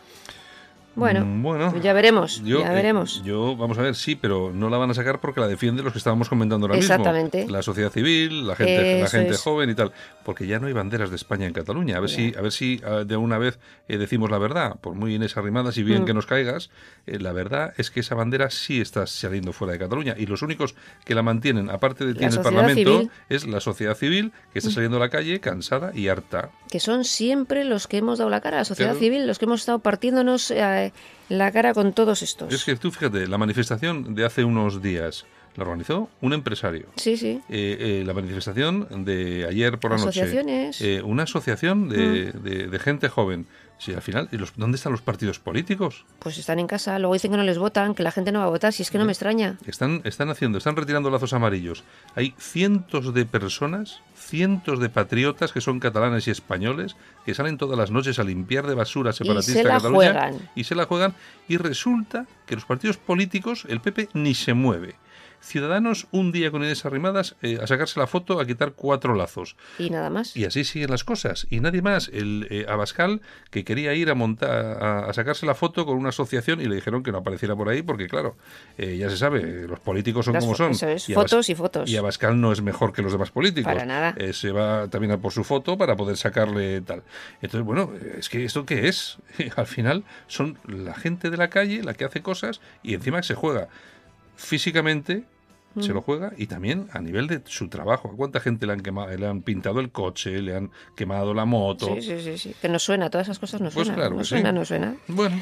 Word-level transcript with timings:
Bueno, 0.98 1.24
Mm, 1.24 1.42
bueno, 1.42 1.76
ya 1.80 1.92
veremos, 1.92 2.42
Yo, 2.44 2.60
ya 2.60 2.72
eh, 2.72 2.74
veremos. 2.74 3.22
yo, 3.24 3.56
vamos 3.56 3.78
a 3.78 3.82
ver, 3.82 3.94
sí, 3.94 4.16
pero 4.16 4.50
no 4.52 4.68
la 4.68 4.76
van 4.78 4.90
a 4.90 4.94
sacar 4.94 5.20
porque 5.20 5.40
la 5.40 5.46
defienden 5.48 5.84
los 5.84 5.92
que 5.92 5.98
estábamos 5.98 6.28
comentando 6.28 6.66
ahora 6.66 6.76
Exactamente. 6.78 7.38
mismo. 7.38 7.52
La 7.52 7.62
sociedad 7.62 7.90
civil, 7.90 8.46
la 8.46 8.56
gente, 8.56 9.00
la 9.00 9.08
gente 9.08 9.30
es. 9.34 9.40
joven 9.40 9.70
y 9.70 9.74
tal. 9.74 9.92
Porque 10.24 10.46
ya 10.46 10.58
no 10.58 10.66
hay 10.66 10.72
banderas 10.72 11.10
de 11.10 11.16
España 11.16 11.46
en 11.46 11.52
Cataluña. 11.52 11.96
A 11.96 12.00
ver 12.00 12.10
si, 12.10 12.34
a 12.36 12.40
ver 12.40 12.52
si 12.52 12.80
ah, 12.84 13.04
de 13.06 13.16
una 13.16 13.38
vez 13.38 13.58
eh, 13.88 13.96
decimos 13.98 14.30
la 14.30 14.38
verdad. 14.38 14.76
Por 14.80 14.94
muy 14.94 15.14
Inés 15.14 15.36
Arrimadas 15.36 15.76
y 15.78 15.82
bien 15.82 16.02
Mm. 16.02 16.04
que 16.06 16.14
nos 16.14 16.26
caigas, 16.26 16.70
eh, 17.06 17.18
la 17.18 17.32
verdad 17.32 17.72
es 17.78 17.90
que 17.90 18.00
esa 18.00 18.14
bandera 18.14 18.50
sí 18.50 18.80
está 18.80 19.06
saliendo 19.06 19.52
fuera 19.52 19.72
de 19.72 19.78
Cataluña. 19.78 20.14
Y 20.18 20.26
los 20.26 20.42
únicos 20.42 20.74
que 21.04 21.14
la 21.14 21.22
mantienen, 21.22 21.70
aparte 21.70 22.04
de 22.06 22.14
ti 22.14 22.24
en 22.24 22.32
el 22.32 22.40
Parlamento, 22.40 22.74
civil. 22.98 23.10
es 23.28 23.46
la 23.46 23.60
sociedad 23.60 23.94
civil 23.94 24.32
que 24.52 24.58
está 24.58 24.70
Mm. 24.70 24.74
saliendo 24.74 24.96
a 24.96 25.00
la 25.00 25.08
calle 25.08 25.40
cansada 25.40 25.92
y 25.94 26.08
harta. 26.08 26.50
Que 26.70 26.80
son 26.80 27.04
siempre 27.04 27.64
los 27.64 27.86
que 27.86 27.98
hemos 27.98 28.18
dado 28.18 28.30
la 28.30 28.40
cara, 28.40 28.58
la 28.58 28.64
sociedad 28.64 28.90
Claro. 28.92 29.00
civil, 29.04 29.26
los 29.26 29.38
que 29.38 29.44
hemos 29.46 29.60
estado 29.60 29.78
partiéndonos 29.78 30.50
eh, 30.50 30.87
la 31.28 31.52
cara 31.52 31.74
con 31.74 31.92
todos 31.92 32.22
estos. 32.22 32.52
Es 32.52 32.64
que 32.64 32.76
tú 32.76 32.90
fíjate, 32.90 33.26
la 33.26 33.38
manifestación 33.38 34.14
de 34.14 34.24
hace 34.24 34.44
unos 34.44 34.82
días 34.82 35.26
la 35.58 35.64
organizó 35.64 36.08
un 36.22 36.32
empresario. 36.32 36.86
Sí, 36.96 37.16
sí. 37.16 37.40
Eh, 37.50 38.00
eh, 38.00 38.04
la 38.06 38.14
manifestación 38.14 39.04
de 39.04 39.44
ayer 39.46 39.78
por 39.78 39.90
la 39.90 39.96
noche. 39.98 40.22
Asociaciones. 40.22 40.80
eh, 40.80 41.02
una 41.02 41.24
asociación 41.24 41.88
de, 41.88 42.32
Mm. 42.34 42.42
de- 42.42 42.66
de 42.68 42.78
gente 42.78 43.08
joven. 43.08 43.46
Sí, 43.80 43.92
al 43.94 44.02
final, 44.02 44.28
¿y 44.32 44.38
los- 44.38 44.54
¿dónde 44.56 44.74
están 44.76 44.90
los 44.90 45.02
partidos 45.02 45.38
políticos? 45.38 46.04
Pues 46.18 46.36
están 46.38 46.58
en 46.58 46.66
casa, 46.66 46.98
luego 46.98 47.14
dicen 47.14 47.30
que 47.30 47.36
no 47.36 47.44
les 47.44 47.58
votan, 47.58 47.94
que 47.94 48.02
la 48.02 48.10
gente 48.10 48.32
no 48.32 48.40
va 48.40 48.46
a 48.46 48.48
votar, 48.48 48.72
si 48.72 48.82
es 48.82 48.90
que 48.90 48.98
no 48.98 49.04
me 49.04 49.12
extraña. 49.12 49.56
Están, 49.66 50.00
están 50.04 50.30
haciendo, 50.30 50.58
están 50.58 50.74
retirando 50.74 51.10
lazos 51.10 51.32
amarillos. 51.32 51.84
Hay 52.16 52.34
cientos 52.38 53.14
de 53.14 53.24
personas, 53.24 54.00
cientos 54.16 54.80
de 54.80 54.88
patriotas 54.88 55.52
que 55.52 55.60
son 55.60 55.78
catalanes 55.78 56.26
y 56.26 56.32
españoles, 56.32 56.96
que 57.24 57.34
salen 57.34 57.56
todas 57.56 57.78
las 57.78 57.92
noches 57.92 58.18
a 58.18 58.24
limpiar 58.24 58.66
de 58.66 58.74
basura 58.74 59.12
separatista 59.12 59.60
se 59.62 59.64
la 59.68 59.74
Cataluña 59.74 60.12
juegan. 60.12 60.50
y 60.56 60.64
se 60.64 60.74
la 60.74 60.84
juegan. 60.86 61.14
Y 61.46 61.56
resulta 61.56 62.26
que 62.46 62.56
los 62.56 62.64
partidos 62.64 62.96
políticos, 62.96 63.64
el 63.68 63.80
PP 63.80 64.08
ni 64.12 64.34
se 64.34 64.54
mueve. 64.54 64.96
Ciudadanos 65.40 66.08
un 66.10 66.32
día 66.32 66.50
con 66.50 66.62
Inés 66.62 66.84
Arrimadas 66.84 67.36
eh, 67.42 67.58
a 67.62 67.66
sacarse 67.66 67.98
la 68.00 68.06
foto, 68.06 68.40
a 68.40 68.46
quitar 68.46 68.72
cuatro 68.72 69.14
lazos. 69.14 69.56
Y 69.78 69.90
nada 69.90 70.10
más. 70.10 70.36
Y 70.36 70.44
así 70.44 70.64
siguen 70.64 70.90
las 70.90 71.04
cosas. 71.04 71.46
Y 71.50 71.60
nadie 71.60 71.82
más. 71.82 72.08
El 72.12 72.46
eh, 72.50 72.66
Abascal, 72.68 73.20
que 73.50 73.64
quería 73.64 73.94
ir 73.94 74.10
a 74.10 74.14
montar, 74.14 74.50
a, 74.50 75.06
a 75.06 75.12
sacarse 75.12 75.46
la 75.46 75.54
foto 75.54 75.86
con 75.86 75.96
una 75.96 76.10
asociación 76.10 76.60
y 76.60 76.64
le 76.66 76.74
dijeron 76.74 77.02
que 77.02 77.12
no 77.12 77.18
apareciera 77.18 77.54
por 77.56 77.68
ahí 77.68 77.82
porque, 77.82 78.08
claro, 78.08 78.36
eh, 78.76 78.96
ya 78.96 79.08
se 79.10 79.16
sabe, 79.16 79.40
eh, 79.40 79.66
los 79.68 79.80
políticos 79.80 80.24
son 80.24 80.34
Las 80.34 80.44
como 80.44 80.56
son. 80.56 80.72
eso 80.72 80.88
es, 80.88 81.08
Y 81.08 81.14
fotos 81.14 81.48
y 81.48 81.54
fotos. 81.54 81.88
Y 81.88 81.96
Abascal 81.96 82.40
no 82.40 82.52
es 82.52 82.62
mejor 82.62 82.92
que 82.92 83.02
los 83.02 83.12
demás 83.12 83.30
políticos. 83.30 83.72
Para 83.72 83.86
nada. 83.86 84.14
Se 84.32 84.50
va 84.52 84.88
también 84.88 85.12
a 85.12 85.18
por 85.18 85.32
su 85.32 85.44
foto 85.44 85.78
para 85.78 85.96
poder 85.96 86.16
sacarle 86.16 86.80
tal. 86.82 87.02
Entonces, 87.40 87.64
bueno, 87.64 87.92
es 88.18 88.28
que 88.28 88.44
esto 88.44 88.66
qué 88.66 88.88
es? 88.88 89.18
Al 89.56 89.66
final 89.66 90.04
son 90.26 90.58
la 90.66 90.94
gente 90.94 91.30
de 91.30 91.36
la 91.36 91.48
calle 91.48 91.82
la 91.82 91.94
que 91.94 92.04
hace 92.04 92.22
cosas 92.22 92.60
y 92.82 92.94
encima 92.94 93.22
se 93.22 93.34
juega 93.34 93.68
físicamente 94.38 95.24
se 95.80 95.90
Mm. 95.90 95.94
lo 95.94 96.02
juega 96.02 96.32
y 96.36 96.46
también 96.46 96.88
a 96.92 97.00
nivel 97.00 97.26
de 97.28 97.42
su 97.44 97.68
trabajo. 97.68 98.10
¿A 98.12 98.16
cuánta 98.16 98.40
gente 98.40 98.66
le 98.66 98.72
han 98.72 98.80
quemado, 98.80 99.14
le 99.14 99.26
han 99.26 99.42
pintado 99.42 99.80
el 99.80 99.90
coche, 99.92 100.40
le 100.42 100.56
han 100.56 100.70
quemado 100.96 101.34
la 101.34 101.44
moto? 101.44 101.94
Sí, 101.96 102.02
sí, 102.02 102.20
sí, 102.22 102.38
sí. 102.38 102.54
Que 102.60 102.68
nos 102.68 102.82
suena, 102.82 103.10
todas 103.10 103.26
esas 103.26 103.38
cosas 103.38 103.60
nos 103.60 103.74
Pues 103.74 103.86
suenan. 103.86 104.00
claro 104.00 104.16
nos 104.16 104.28
suena, 104.28 104.48
sí. 104.50 104.54
nos 104.56 104.68
suena. 104.68 104.96
Bueno, 105.08 105.40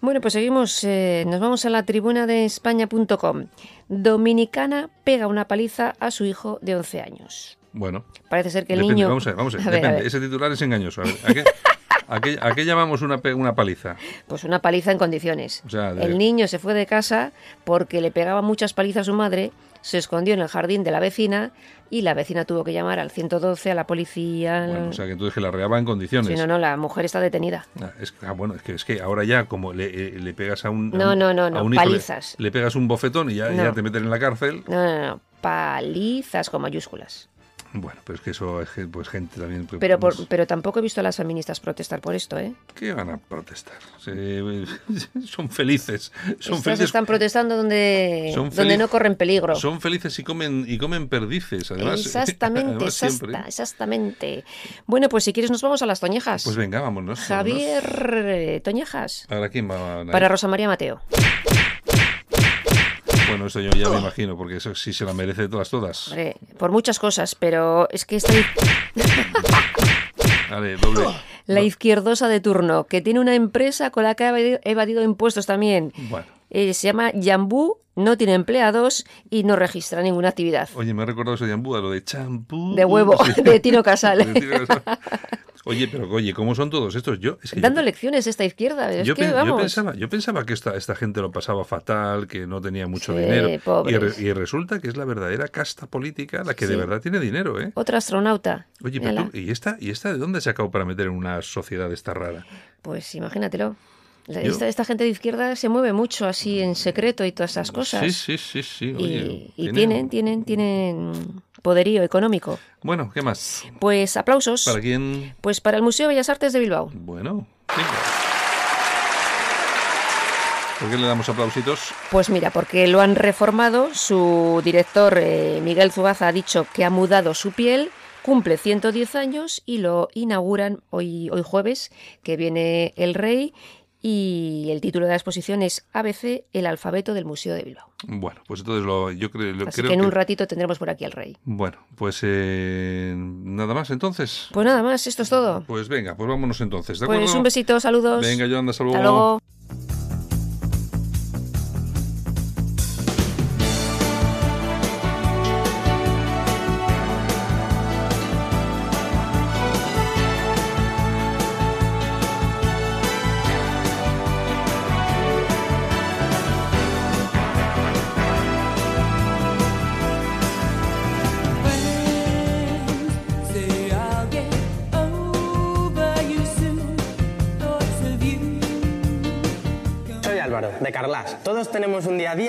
Bueno, 0.00 0.20
pues 0.20 0.32
seguimos, 0.32 0.82
eh, 0.84 1.24
nos 1.26 1.40
vamos 1.40 1.64
a 1.66 1.70
la 1.70 1.84
tribuna 1.84 2.26
de 2.26 2.44
España.com. 2.46 3.46
Dominicana 3.88 4.90
pega 5.04 5.26
una 5.26 5.46
paliza 5.48 5.94
a 6.00 6.10
su 6.10 6.24
hijo 6.24 6.58
de 6.62 6.76
11 6.76 7.00
años. 7.02 7.58
bueno. 7.72 8.04
Parece 8.30 8.50
ser 8.50 8.66
que 8.66 8.72
el 8.72 8.80
Depende, 8.80 8.94
niño... 8.94 9.08
Vamos 9.08 9.26
a 9.26 9.30
ver, 9.30 9.36
vamos 9.36 9.54
a 9.54 9.58
ver. 9.58 9.66
A 9.68 9.70
ver, 9.70 9.78
a 9.78 9.82
depende. 9.82 9.98
ver. 9.98 10.06
Ese 10.06 10.20
titular 10.20 10.50
es 10.52 10.62
engañoso. 10.62 11.02
A 11.02 11.04
ver, 11.04 11.16
¿a 11.26 11.34
qué? 11.34 11.44
¿A 12.08 12.20
qué, 12.20 12.38
a 12.40 12.54
qué 12.54 12.64
llamamos 12.64 13.02
una, 13.02 13.20
una 13.34 13.54
paliza? 13.54 13.96
Pues 14.28 14.44
una 14.44 14.60
paliza 14.60 14.92
en 14.92 14.98
condiciones. 14.98 15.62
O 15.66 15.70
sea, 15.70 15.92
de- 15.92 16.04
El 16.04 16.18
niño 16.18 16.46
se 16.46 16.58
fue 16.58 16.72
de 16.74 16.86
casa 16.86 17.32
porque 17.64 18.00
le 18.00 18.10
pegaba 18.12 18.42
muchas 18.42 18.72
palizas 18.74 19.02
a 19.02 19.04
su 19.04 19.12
madre, 19.14 19.50
se 19.80 19.98
escondió 19.98 20.34
en 20.34 20.40
el 20.40 20.48
jardín 20.48 20.84
de 20.84 20.90
la 20.92 21.00
vecina 21.00 21.50
y 21.90 22.02
la 22.02 22.14
vecina 22.14 22.44
tuvo 22.44 22.64
que 22.64 22.72
llamar 22.72 22.98
al 22.98 23.10
112, 23.10 23.70
a 23.70 23.74
la 23.74 23.86
policía. 23.86 24.66
Bueno, 24.68 24.88
o 24.88 24.92
sea, 24.92 25.04
que 25.06 25.12
entonces 25.12 25.34
que 25.34 25.40
la 25.40 25.50
reaba 25.50 25.78
en 25.78 25.84
condiciones. 25.84 26.28
Sí, 26.28 26.34
no, 26.36 26.46
no, 26.46 26.58
la 26.58 26.76
mujer 26.76 27.04
está 27.04 27.20
detenida. 27.20 27.66
Ah, 27.80 27.90
es, 28.00 28.14
ah, 28.22 28.32
bueno, 28.32 28.54
es 28.54 28.62
que, 28.62 28.74
es 28.74 28.84
que 28.84 29.00
ahora 29.00 29.24
ya 29.24 29.44
como 29.46 29.72
le, 29.72 29.86
eh, 29.86 30.18
le 30.20 30.34
pegas 30.34 30.64
a 30.64 30.70
un... 30.70 30.92
a 30.94 30.98
No, 30.98 31.12
un- 31.12 31.18
no, 31.18 31.34
no, 31.34 31.50
no, 31.50 31.68
le- 31.68 31.76
palizas. 31.76 32.34
Le, 32.38 32.50
pegas 32.52 32.74
un 32.76 32.88
bofetón 32.88 33.30
y 33.30 33.34
ya, 33.34 33.50
No. 33.50 33.62
ya 33.64 33.72
te 33.72 33.82
meten 33.82 34.04
en 34.04 34.10
la 34.10 34.18
cárcel. 34.18 34.62
No, 34.68 34.74
no, 34.84 35.06
no, 35.08 35.20
palizas 35.40 36.50
con 36.50 36.62
mayúsculas. 36.62 37.28
Bueno, 37.72 38.00
pero 38.04 38.16
es 38.16 38.22
que 38.22 38.30
eso 38.30 38.62
es 38.62 38.68
pues 38.90 39.08
gente 39.08 39.40
también... 39.40 39.66
pues, 39.66 39.80
Pero, 39.80 39.98
por- 40.00 40.14
pues, 40.16 40.28
pero 40.28 40.46
tampoco 40.46 40.78
he 40.78 40.82
visto 40.82 41.00
a 41.00 41.02
las 41.02 41.16
feministas 41.16 41.60
protestar 41.60 42.00
por 42.00 42.14
esto, 42.14 42.38
¿eh? 42.38 42.54
¿Qué 42.74 42.92
van 42.92 43.10
a 43.10 43.18
protestar? 43.18 43.76
Se- 44.00 44.64
son 45.26 45.50
felices. 45.50 46.12
Son 46.38 46.54
Estas 46.54 46.62
felices. 46.62 46.84
están 46.86 47.06
protestando 47.06 47.56
donde, 47.56 48.30
Son 48.34 48.50
donde 48.50 48.62
feliz- 48.74 48.78
no 48.78 48.88
corren 48.88 49.14
peligro. 49.16 49.54
Son 49.56 49.80
felices 49.80 50.18
y 50.18 50.22
comen 50.24 50.64
y 50.66 50.78
comen 50.78 51.08
perdices, 51.08 51.70
además. 51.70 52.00
Exactamente, 52.00 52.70
además 52.76 53.02
exacta- 53.02 53.44
exactamente. 53.46 54.44
Bueno, 54.86 55.08
pues 55.08 55.24
si 55.24 55.32
quieres 55.32 55.50
nos 55.50 55.60
vamos 55.62 55.82
a 55.82 55.86
las 55.86 56.00
Toñejas. 56.00 56.44
Pues 56.44 56.56
venga, 56.56 56.80
vámonos. 56.80 57.20
Javier 57.20 58.60
Toñejas. 58.62 59.26
¿Para 59.28 59.48
quién 59.48 59.70
va? 59.70 60.04
Para 60.10 60.28
Rosa 60.28 60.48
María 60.48 60.68
Mateo. 60.68 61.00
Bueno, 63.36 63.48
eso 63.48 63.60
yo 63.60 63.70
ya 63.72 63.90
me 63.90 63.98
imagino, 63.98 64.34
porque 64.34 64.56
eso 64.56 64.74
sí 64.74 64.94
se 64.94 65.04
la 65.04 65.12
merece 65.12 65.42
de 65.42 65.48
todas, 65.50 65.68
todas. 65.68 66.10
Por 66.58 66.70
muchas 66.72 66.98
cosas, 66.98 67.34
pero 67.34 67.86
es 67.90 68.06
que 68.06 68.16
esta 68.16 68.32
Vale, 70.50 70.76
doble. 70.80 71.04
la 71.46 71.60
izquierdosa 71.60 72.28
de 72.28 72.40
turno, 72.40 72.84
que 72.84 73.02
tiene 73.02 73.20
una 73.20 73.34
empresa 73.34 73.90
con 73.90 74.04
la 74.04 74.14
que 74.14 74.24
ha 74.24 74.28
evadido, 74.30 74.58
evadido 74.64 75.02
impuestos 75.02 75.44
también. 75.44 75.92
Bueno. 76.08 76.24
Eh, 76.48 76.72
se 76.72 76.86
llama 76.86 77.10
Yambú, 77.12 77.76
no 77.94 78.16
tiene 78.16 78.32
empleados 78.32 79.04
y 79.28 79.44
no 79.44 79.54
registra 79.56 80.00
ninguna 80.00 80.28
actividad. 80.30 80.70
Oye, 80.74 80.94
me 80.94 81.02
ha 81.02 81.06
recordado 81.06 81.34
eso 81.34 81.44
de 81.44 81.50
Yambú, 81.50 81.74
a 81.76 81.80
lo 81.80 81.90
de 81.90 82.02
champú. 82.04 82.74
De 82.74 82.86
huevo, 82.86 83.22
Sí. 83.34 83.42
de 83.42 83.60
Tino 83.60 83.82
Casal. 83.82 84.32
De 84.32 84.40
Tino 84.40 84.66
Casal. 84.66 84.82
Oye, 85.68 85.88
pero 85.88 86.08
oye, 86.08 86.32
¿cómo 86.32 86.54
son 86.54 86.70
todos 86.70 86.94
estos? 86.94 87.18
Yo, 87.18 87.38
es 87.42 87.50
que 87.50 87.56
yo 87.56 87.62
Dando 87.62 87.82
lecciones 87.82 88.26
esta 88.28 88.44
izquierda. 88.44 88.92
Es 88.92 89.06
yo, 89.06 89.14
que 89.16 89.22
pen- 89.22 89.30
yo 89.32 89.36
vamos. 89.36 89.60
pensaba, 89.62 89.94
yo 89.96 90.08
pensaba 90.08 90.46
que 90.46 90.52
esta, 90.52 90.76
esta 90.76 90.94
gente 90.94 91.20
lo 91.20 91.32
pasaba 91.32 91.64
fatal, 91.64 92.28
que 92.28 92.46
no 92.46 92.60
tenía 92.60 92.86
mucho 92.86 93.12
Sí, 93.12 93.18
dinero. 93.18 93.48
Y, 93.50 93.58
pobres. 93.58 94.16
re- 94.16 94.22
y 94.22 94.32
resulta 94.32 94.78
que 94.80 94.86
es 94.88 94.96
la 94.96 95.04
verdadera 95.04 95.48
casta 95.48 95.86
política 95.88 96.44
la 96.44 96.54
que 96.54 96.66
de 96.68 96.76
verdad 96.76 97.00
tiene 97.00 97.18
dinero, 97.18 97.60
¿eh? 97.60 97.72
Otra 97.74 97.98
astronauta. 97.98 98.68
Oye, 98.84 99.00
pero 99.00 99.24
tú, 99.30 99.36
¿y 99.36 99.50
esta, 99.50 99.76
¿y 99.80 99.90
esta 99.90 100.12
de 100.12 100.18
dónde 100.18 100.38
ha 100.38 100.40
sacado 100.40 100.70
para 100.70 100.84
meter 100.84 101.06
en 101.06 101.12
una 101.14 101.42
sociedad 101.42 101.92
esta 101.92 102.14
rara? 102.14 102.46
Pues 102.82 103.12
imagínatelo. 103.16 103.74
Esta, 104.28 104.66
esta 104.66 104.84
gente 104.84 105.04
de 105.04 105.10
izquierda 105.10 105.54
se 105.54 105.68
mueve 105.68 105.92
mucho 105.92 106.26
así 106.26 106.60
en 106.60 106.74
secreto 106.74 107.24
y 107.24 107.30
todas 107.32 107.52
esas 107.52 107.70
cosas. 107.70 108.02
Sí, 108.02 108.10
sí, 108.12 108.38
sí, 108.38 108.62
sí. 108.62 108.94
Oye, 108.96 109.52
y 109.56 109.68
y 109.68 109.70
tiene- 109.72 109.72
tienen, 109.78 110.08
tienen, 110.08 110.44
tienen 110.44 111.42
poderío 111.62 112.02
económico. 112.02 112.58
Bueno, 112.82 113.10
¿qué 113.14 113.22
más? 113.22 113.62
Pues 113.78 114.16
aplausos. 114.16 114.64
¿Para 114.64 114.80
quién? 114.80 115.34
Pues 115.40 115.60
para 115.60 115.76
el 115.76 115.82
Museo 115.84 116.08
de 116.08 116.14
Bellas 116.14 116.28
Artes 116.28 116.52
de 116.52 116.58
Bilbao. 116.60 116.90
Bueno, 116.92 117.46
venga. 117.76 117.90
¿Por 120.80 120.90
qué 120.90 120.98
le 120.98 121.06
damos 121.06 121.28
aplausitos? 121.28 121.92
Pues 122.10 122.28
mira, 122.28 122.50
porque 122.50 122.86
lo 122.86 123.00
han 123.00 123.14
reformado, 123.14 123.94
su 123.94 124.60
director 124.62 125.16
eh, 125.18 125.60
Miguel 125.62 125.90
Zubaza 125.90 126.28
ha 126.28 126.32
dicho 126.32 126.66
que 126.74 126.84
ha 126.84 126.90
mudado 126.90 127.32
su 127.32 127.52
piel, 127.52 127.90
cumple 128.22 128.58
110 128.58 129.14
años 129.14 129.62
y 129.64 129.78
lo 129.78 130.10
inauguran 130.12 130.80
hoy, 130.90 131.30
hoy 131.30 131.42
jueves, 131.42 131.90
que 132.22 132.36
viene 132.36 132.92
el 132.96 133.14
rey 133.14 133.54
y 134.08 134.68
el 134.70 134.80
título 134.80 135.06
de 135.06 135.10
la 135.10 135.16
exposición 135.16 135.62
es 135.62 135.84
ABC, 135.92 136.44
el 136.52 136.66
alfabeto 136.66 137.12
del 137.12 137.24
Museo 137.24 137.54
de 137.56 137.64
Bilbao. 137.64 137.90
Bueno, 138.06 138.40
pues 138.46 138.60
entonces 138.60 138.86
lo, 138.86 139.10
yo 139.10 139.32
creo, 139.32 139.52
lo- 139.52 139.66
Así 139.66 139.80
creo 139.80 139.88
que 139.90 139.94
en 139.94 140.04
un 140.04 140.12
ratito 140.12 140.46
tendremos 140.46 140.78
por 140.78 140.88
aquí 140.90 141.04
al 141.04 141.10
rey. 141.10 141.36
Bueno, 141.42 141.78
pues 141.96 142.20
eh, 142.22 143.14
nada 143.16 143.74
más 143.74 143.90
entonces. 143.90 144.46
Pues 144.52 144.64
nada 144.64 144.80
más, 144.84 145.04
esto 145.08 145.24
es 145.24 145.28
todo. 145.28 145.64
Pues 145.66 145.88
venga, 145.88 146.16
pues 146.16 146.28
vámonos 146.28 146.60
entonces, 146.60 147.00
¿de 147.00 147.06
Pues 147.06 147.18
acuerdo? 147.18 147.36
un 147.38 147.42
besito, 147.42 147.80
saludos. 147.80 148.20
Venga, 148.20 148.46
Yolanda, 148.46 148.70
hasta 148.70 148.84
Hasta 148.84 149.00
luego. 149.02 149.40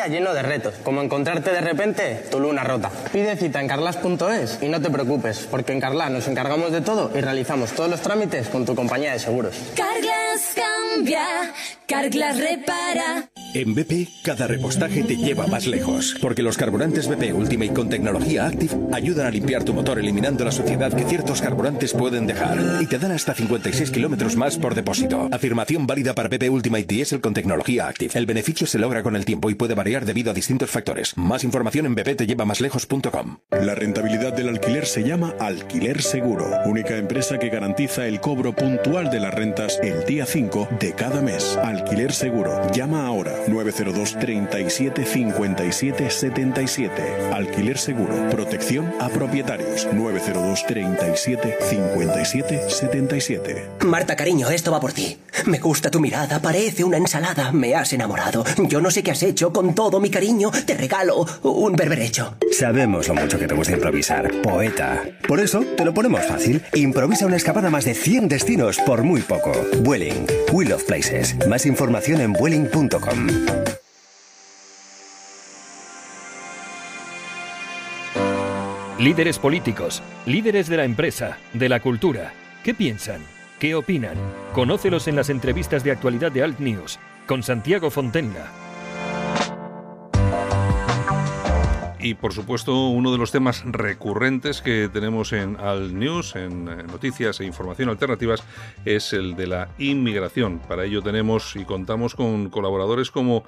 Lleno 0.08 0.34
de 0.34 0.42
retos, 0.42 0.76
como 0.84 1.02
encontrarte 1.02 1.52
de 1.52 1.62
repente 1.62 2.26
tu 2.30 2.40
luna 2.40 2.64
rota. 2.64 2.90
Pide 3.12 3.36
cita 3.38 3.62
en 3.62 3.68
carlas.es 3.68 4.60
y 4.62 4.68
no 4.68 4.82
te 4.82 4.90
preocupes, 4.90 5.48
porque 5.50 5.74
en 5.74 5.82
Carlas 5.82 6.12
nos 6.12 6.28
encargamos 6.28 6.72
de 6.72 6.82
todo 6.82 7.12
y 7.16 7.22
realizamos 7.22 7.72
todos 7.72 7.90
los 7.90 8.02
trámites 8.02 8.48
con 8.50 8.66
tu 8.66 8.76
compañía 8.76 9.14
de 9.14 9.20
seguros. 9.20 9.56
Carglass 9.76 10.56
cambia, 10.56 11.54
Carglass 11.88 12.38
repara. 12.40 13.30
En 13.58 13.74
BP, 13.74 14.22
cada 14.22 14.46
repostaje 14.46 15.02
te 15.02 15.18
lleva 15.18 15.48
más 15.48 15.66
lejos, 15.66 16.16
porque 16.22 16.44
los 16.44 16.58
carburantes 16.58 17.08
BP 17.08 17.34
Ultimate 17.34 17.74
con 17.74 17.90
tecnología 17.90 18.46
Active 18.46 18.76
ayudan 18.94 19.26
a 19.26 19.32
limpiar 19.32 19.64
tu 19.64 19.74
motor 19.74 19.98
eliminando 19.98 20.46
la 20.46 20.52
suciedad 20.52 20.94
que 20.94 21.06
ciertos 21.06 21.42
carburantes 21.42 21.92
pueden 21.92 22.28
dejar 22.28 22.60
y 22.80 22.86
te 22.86 23.00
dan 23.00 23.14
hasta 23.14 23.34
56 23.34 23.90
kilómetros 23.90 24.36
más 24.36 24.60
por 24.60 24.76
depósito. 24.76 25.28
Afirmación 25.32 25.88
válida 25.88 26.14
para 26.14 26.30
BP 26.30 26.52
Ultimate 26.52 26.86
Diesel 26.86 27.20
con 27.20 27.34
tecnología 27.34 27.88
Active. 27.88 28.12
El 28.14 28.28
beneficio 28.28 28.68
se 28.68 28.78
logra 28.78 29.02
con 29.02 29.16
el 29.16 29.26
tiempo 29.26 29.50
y 29.50 29.56
puede 29.56 29.74
variar 29.74 30.06
debido 30.06 30.30
a 30.30 30.36
distintos 30.36 30.70
factores. 30.70 31.18
Más 31.18 31.44
información 31.44 31.88
en 31.88 31.96
bptellevamaslejos.com. 31.96 33.40
La 33.50 33.74
rentabilidad 33.74 34.34
del 34.34 34.50
alquiler 34.50 34.86
se 34.86 35.02
llama 35.02 35.34
Alquiler 35.40 36.04
Seguro, 36.04 36.48
única 36.68 36.96
empresa 36.96 37.40
que 37.40 37.50
garantiza 37.50 38.06
el 38.06 38.22
cobro 38.22 38.54
puntual 38.54 39.10
de 39.10 39.20
las 39.20 39.34
rentas 39.34 39.80
el 39.82 40.06
día 40.06 40.28
5 40.28 40.68
de 40.80 40.94
cada 40.94 41.24
mes. 41.24 41.58
Alquiler 41.64 42.14
Seguro. 42.14 42.72
Llama 42.72 43.08
ahora 43.08 43.47
902 43.48 44.18
37 44.20 45.06
57 45.06 46.10
77. 46.10 47.04
Alquiler 47.34 47.78
Seguro. 47.78 48.30
Protección 48.30 48.94
a 49.00 49.10
propietarios 49.10 49.88
902 49.94 50.66
37 50.66 51.58
57 51.70 52.70
77. 52.70 53.70
Marta, 53.86 54.16
cariño, 54.16 54.50
esto 54.50 54.72
va 54.72 54.80
por 54.80 54.94
ti. 54.94 55.18
Me 55.46 55.60
gusta 55.60 55.90
tu 55.92 56.00
mirada, 56.00 56.40
parece 56.40 56.84
una 56.84 56.98
ensalada. 56.98 57.52
Me 57.52 57.76
has 57.76 57.94
enamorado. 57.94 58.44
Yo 58.68 58.82
no 58.82 58.92
sé 58.92 59.04
qué 59.04 59.12
has 59.12 59.24
hecho. 59.24 59.52
Con 59.54 59.76
todo 59.76 60.00
mi 60.00 60.10
cariño, 60.10 60.52
te 60.66 60.76
regalo 60.76 61.26
un 61.44 61.76
berberecho. 61.76 62.36
Sabemos 62.52 63.08
lo 63.08 63.16
mucho 63.16 63.40
que 63.40 63.48
te 63.48 63.56
gusta 63.56 63.74
improvisar, 63.74 64.32
poeta. 64.42 65.04
Por 65.28 65.40
eso 65.40 65.64
te 65.76 65.86
lo 65.86 65.94
ponemos 65.94 66.26
fácil. 66.26 66.62
Improvisa 66.74 67.26
una 67.26 67.38
escapada 67.38 67.68
a 67.68 67.72
más 67.72 67.86
de 67.86 67.94
100 67.94 68.28
destinos 68.28 68.78
por 68.86 69.04
muy 69.04 69.22
poco. 69.22 69.52
Vueling, 69.82 70.26
We 70.52 70.66
Love 70.66 70.84
Places. 70.84 71.36
Más 71.48 71.66
información 71.66 72.22
en 72.22 72.34
vueling.com. 72.34 73.28
Líderes 79.00 79.38
políticos, 79.38 80.02
líderes 80.26 80.68
de 80.68 80.78
la 80.78 80.84
empresa, 80.84 81.38
de 81.54 81.70
la 81.70 81.80
cultura. 81.80 82.34
¿Qué 82.64 82.74
piensan? 82.74 83.22
¿Qué 83.60 83.76
opinan? 83.76 84.18
Conócelos 84.54 85.08
en 85.08 85.16
las 85.16 85.30
entrevistas 85.30 85.84
de 85.84 85.92
actualidad 85.92 86.32
de 86.32 86.44
Alt 86.44 86.60
News 86.60 87.00
con 87.28 87.44
Santiago 87.44 87.92
Fontenga. 87.92 88.67
Y 92.00 92.14
por 92.14 92.34
supuesto, 92.34 92.90
uno 92.90 93.12
de 93.12 93.18
los 93.18 93.32
temas 93.32 93.64
recurrentes 93.66 94.62
que 94.62 94.90
tenemos 94.92 95.34
en 95.34 95.58
Alt 95.60 95.92
News, 95.92 96.36
en 96.36 96.68
eh, 96.68 96.84
noticias 96.84 97.40
e 97.40 97.46
información 97.46 97.90
alternativas, 97.90 98.44
es 98.86 99.14
el 99.14 99.36
de 99.36 99.48
la 99.48 99.70
inmigración. 99.80 100.60
Para 100.60 100.86
ello 100.86 101.02
tenemos 101.02 101.56
y 101.56 101.66
contamos 101.66 102.14
con 102.14 102.50
colaboradores 102.50 103.10
como 103.10 103.44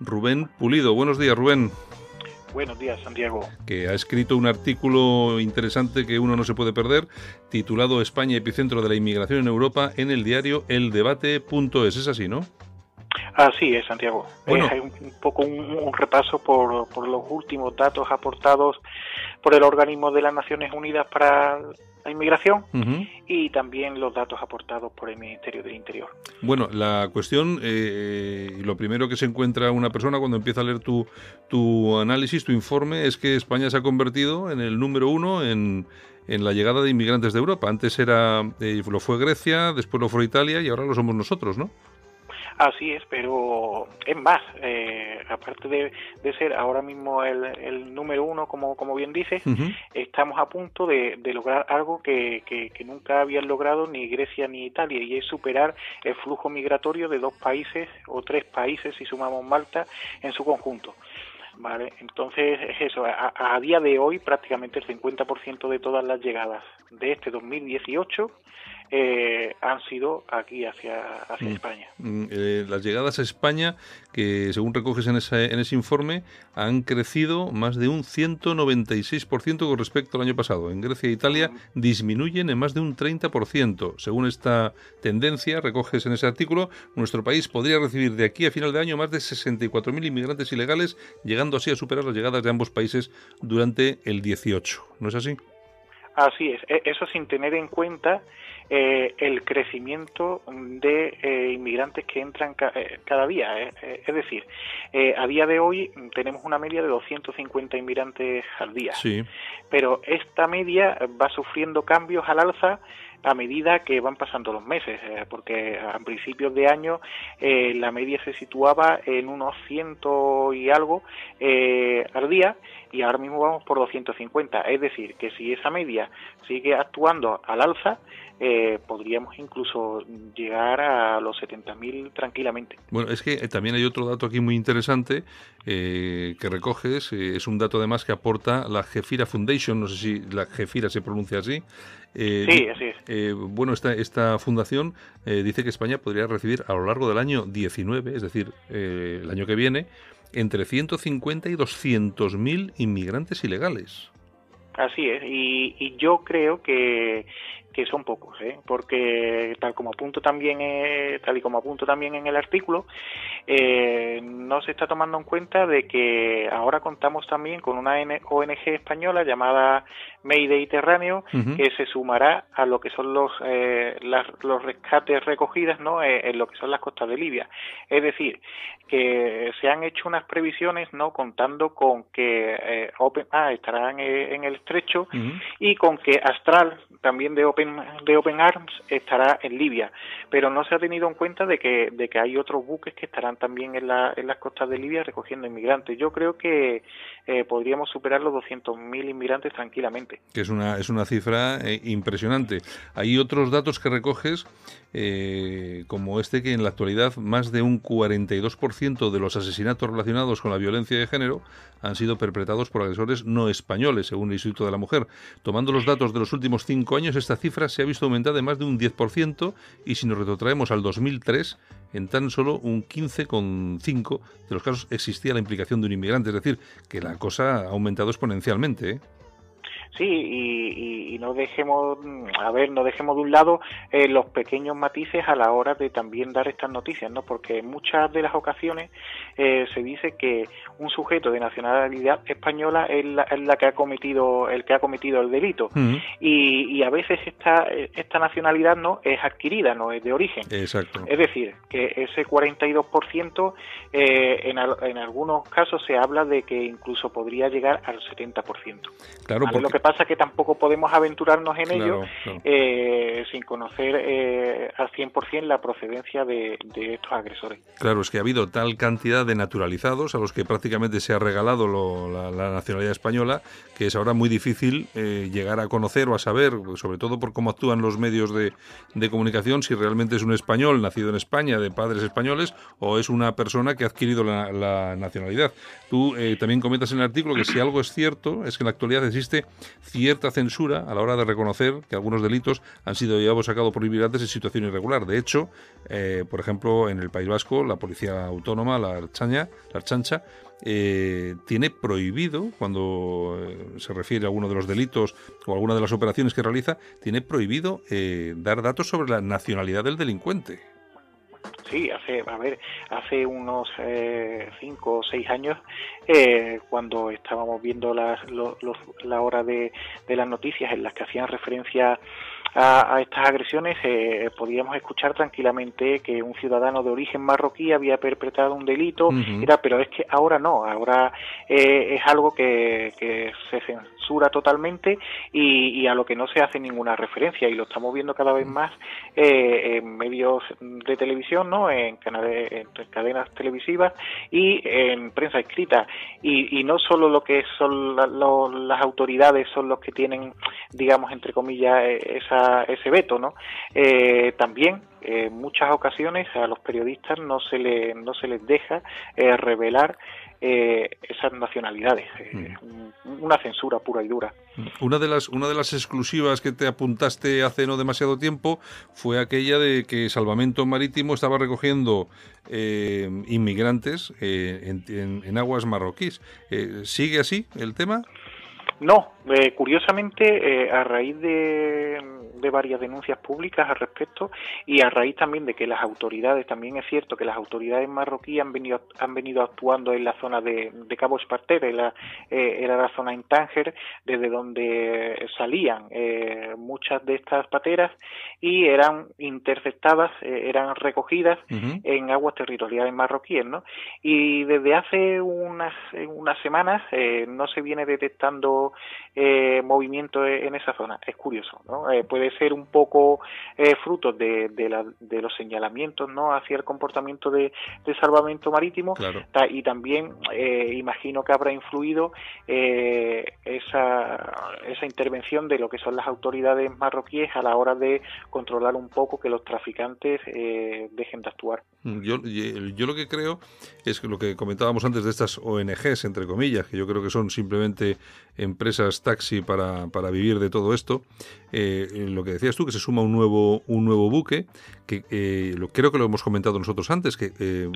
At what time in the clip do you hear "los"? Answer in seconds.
17.08-17.22, 24.00-24.14, 114.50-114.64, 131.20-131.36, 173.12-173.30, 174.42-174.62, 198.20-198.32, 209.20-209.36, 215.72-215.86, 216.18-216.32, 224.54-224.62, 234.08-234.26, 270.18-270.32, 277.80-277.98, 304.54-304.66, 318.30-318.62, 318.62-318.78, 349.68-349.80, 356.46-356.58, 415.20-415.34, 429.28-429.44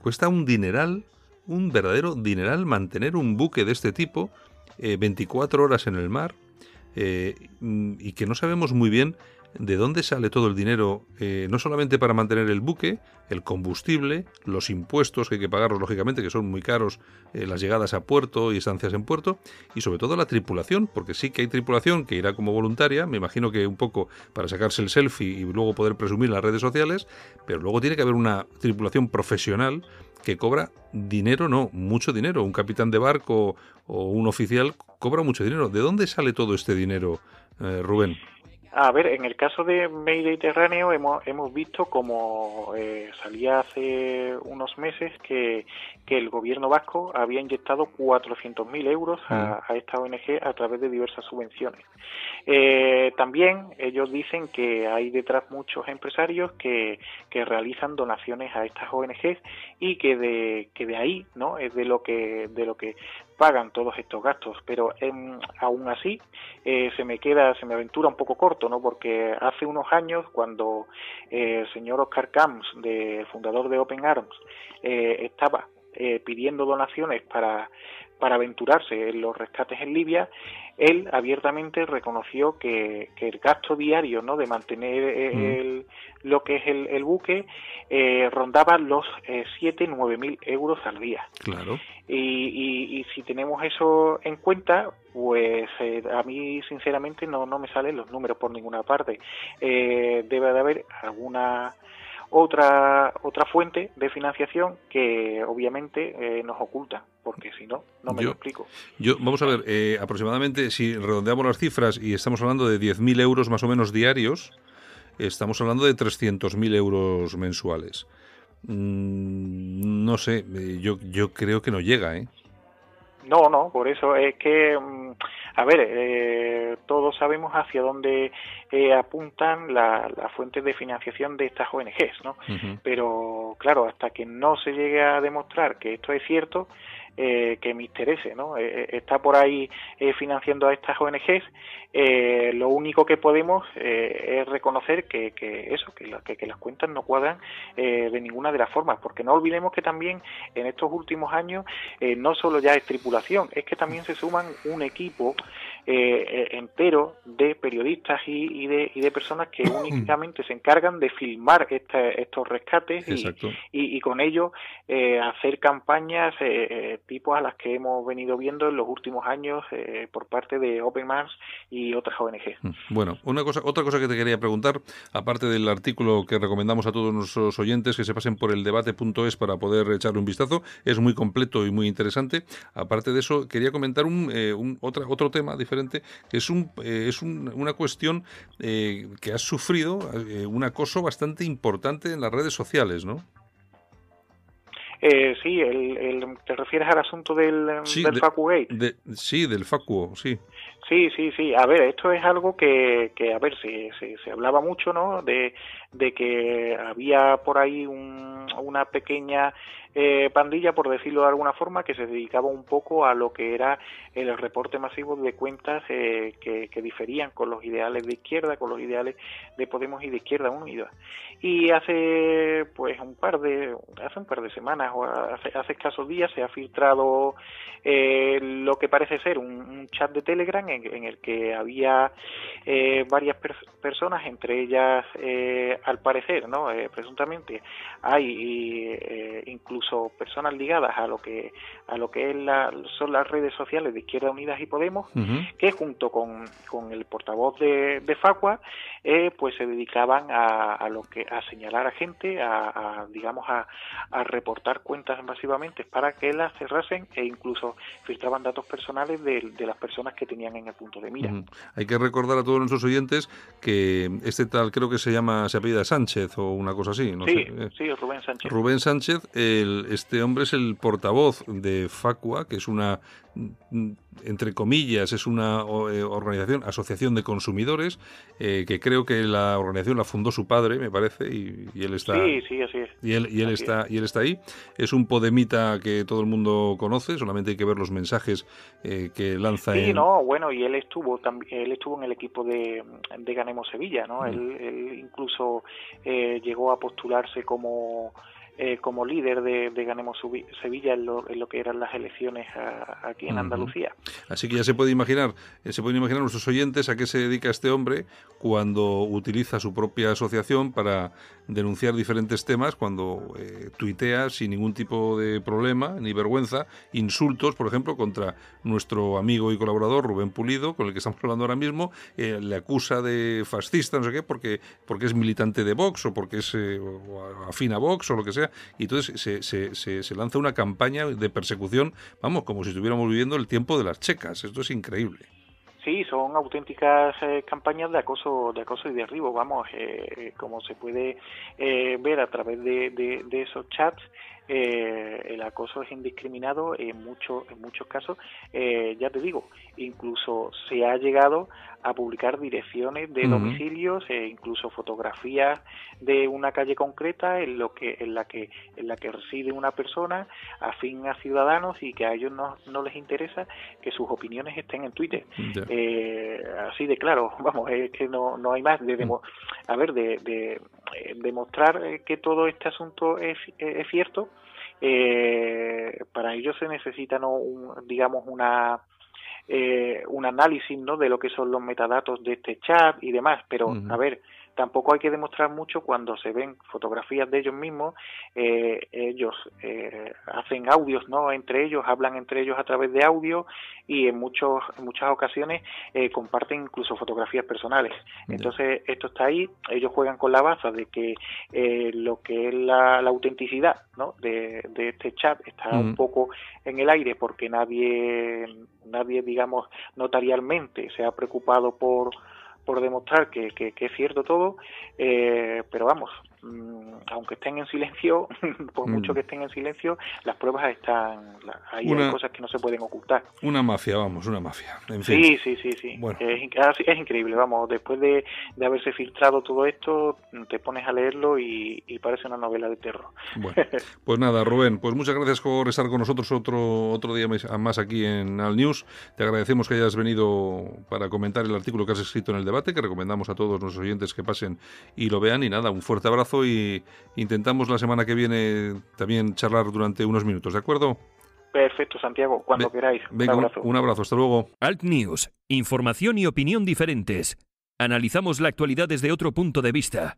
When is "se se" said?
203.60-204.16, 204.00-204.30, 329.20-329.74, 329.42-330.14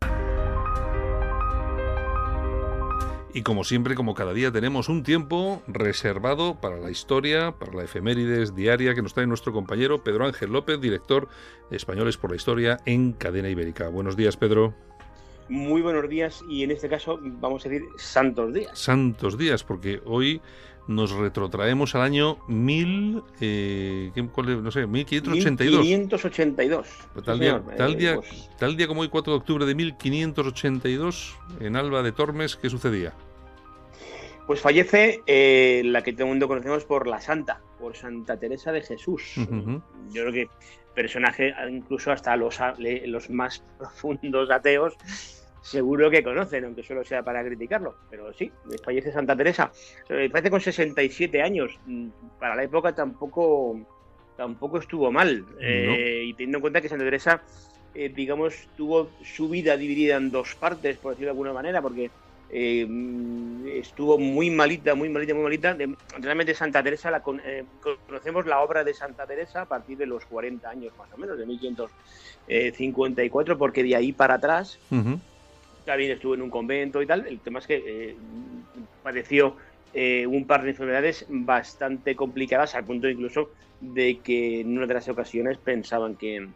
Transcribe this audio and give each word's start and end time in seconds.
Y 3.33 3.43
como 3.43 3.63
siempre, 3.63 3.95
como 3.95 4.13
cada 4.13 4.33
día, 4.33 4.51
tenemos 4.51 4.89
un 4.89 5.03
tiempo 5.03 5.63
reservado 5.67 6.59
para 6.59 6.77
la 6.77 6.91
historia, 6.91 7.53
para 7.57 7.71
la 7.73 7.83
efemérides 7.85 8.55
diaria 8.55 8.93
que 8.93 9.01
nos 9.01 9.13
trae 9.13 9.25
nuestro 9.25 9.53
compañero 9.53 10.03
Pedro 10.03 10.25
Ángel 10.25 10.51
López, 10.51 10.81
director 10.81 11.29
de 11.69 11.77
Españoles 11.77 12.17
por 12.17 12.31
la 12.31 12.35
Historia 12.35 12.77
en 12.85 13.13
Cadena 13.13 13.47
Ibérica. 13.47 13.87
Buenos 13.87 14.17
días, 14.17 14.35
Pedro. 14.35 14.73
Muy 15.51 15.81
buenos 15.81 16.07
días 16.07 16.45
y 16.47 16.63
en 16.63 16.71
este 16.71 16.87
caso 16.87 17.19
vamos 17.21 17.65
a 17.65 17.69
decir 17.69 17.89
santos 17.97 18.53
días. 18.53 18.71
Santos 18.79 19.37
días, 19.37 19.65
porque 19.65 20.01
hoy 20.05 20.39
nos 20.87 21.11
retrotraemos 21.11 21.93
al 21.93 22.03
año 22.03 22.37
1000, 22.47 23.21
eh, 23.41 24.11
no 24.15 24.71
sé, 24.71 24.87
1582. 24.87 25.81
1582. 25.81 26.87
Tal 27.25 27.35
Sí, 27.35 27.41
día, 27.41 27.57
señor. 27.59 27.75
tal, 27.75 27.91
Eh, 27.91 27.95
día, 27.97 28.15
pues, 28.15 28.49
tal 28.57 28.77
día 28.77 28.87
como 28.87 29.01
hoy, 29.01 29.09
4 29.09 29.33
de 29.33 29.39
octubre 29.39 29.65
de 29.65 29.75
1582, 29.75 31.37
en 31.59 31.75
Alba 31.75 32.01
de 32.01 32.13
Tormes, 32.13 32.55
¿qué 32.55 32.69
sucedía? 32.69 33.13
pues 34.47 34.59
fallece 34.61 35.21
eh, 35.27 35.81
la 35.85 36.01
que 36.01 36.13
todo 36.13 36.23
el 36.23 36.29
mundo 36.29 36.47
conocemos 36.47 36.83
por 36.85 37.07
la 37.07 37.19
Santa, 37.21 37.61
por 37.77 37.95
Santa 37.95 38.37
Teresa 38.37 38.71
de 38.71 38.81
Jesús. 38.81 39.33
Yo 39.35 40.23
creo 40.23 40.31
que 40.33 40.49
personaje, 40.95 41.53
incluso 41.69 42.11
hasta 42.11 42.35
los, 42.35 42.57
los 43.05 43.29
más 43.29 43.63
profundos 43.77 44.49
ateos, 44.49 44.95
seguro 45.61 46.09
que 46.09 46.23
conocen, 46.23 46.65
aunque 46.65 46.83
solo 46.83 47.03
sea 47.05 47.23
para 47.23 47.43
criticarlo. 47.43 47.95
Pero 48.09 48.33
sí, 48.33 48.51
fallece 48.83 49.11
Santa 49.11 49.35
Teresa. 49.35 49.71
Fallece 50.07 50.49
con 50.49 50.61
67 50.61 51.41
años. 51.41 51.77
Mm, 51.85 52.07
Para 52.39 52.55
la 52.55 52.63
época 52.63 52.93
tampoco, 52.93 53.79
tampoco 54.35 54.79
estuvo 54.79 55.11
mal. 55.11 55.45
Eh, 55.59 56.23
y 56.27 56.33
teniendo 56.33 56.57
en 56.57 56.61
cuenta 56.61 56.81
que 56.81 56.89
Santa 56.89 57.05
Teresa, 57.05 57.41
eh, 57.93 58.09
digamos, 58.09 58.67
tuvo 58.75 59.09
su 59.23 59.47
vida 59.49 59.77
dividida 59.77 60.15
en 60.17 60.31
dos 60.31 60.55
partes, 60.55 60.97
por 60.97 61.11
decirlo 61.11 61.27
de 61.27 61.31
alguna 61.31 61.53
manera, 61.53 61.81
porque 61.81 62.09
eh, 62.53 62.85
mm, 62.85 63.65
estuvo 63.67 64.17
muy 64.17 64.49
malita, 64.49 64.93
muy 64.95 65.07
malita, 65.09 65.33
muy 65.33 65.43
malita. 65.43 65.77
Realmente 66.19 66.53
Santa 66.53 66.83
Teresa, 66.83 67.09
la 67.11 67.21
con- 67.21 67.41
eh, 67.45 67.63
conocemos 68.07 68.45
la 68.45 68.59
obra 68.61 68.83
de 68.83 68.93
Santa 68.93 69.25
Teresa 69.25 69.61
a 69.61 69.65
partir 69.65 69.97
de 69.97 70.05
los 70.05 70.25
40 70.25 70.69
años 70.69 70.91
más 70.97 71.07
o 71.13 71.17
menos, 71.17 71.37
de 71.37 71.45
1554, 71.45 73.57
porque 73.57 73.83
de 73.83 73.95
ahí 73.95 74.11
para 74.11 74.33
atrás 74.35 74.77
también 75.85 76.11
estuvo 76.11 76.35
en 76.35 76.41
un 76.41 76.49
convento 76.49 77.01
y 77.01 77.07
tal. 77.07 77.25
El 77.27 77.39
tema 77.39 77.59
es 77.59 77.67
que 77.67 77.83
eh, 77.85 78.15
padeció 79.03 79.55
eh, 79.93 80.25
un 80.27 80.45
par 80.45 80.63
de 80.63 80.69
enfermedades 80.71 81.25
bastante 81.29 82.15
complicadas, 82.15 82.75
al 82.75 82.85
punto 82.85 83.09
incluso 83.09 83.49
de 83.79 84.19
que 84.19 84.61
en 84.61 84.77
una 84.77 84.87
de 84.87 84.93
las 84.93 85.09
ocasiones 85.09 85.57
pensaban 85.57 86.15
que, 86.15 86.47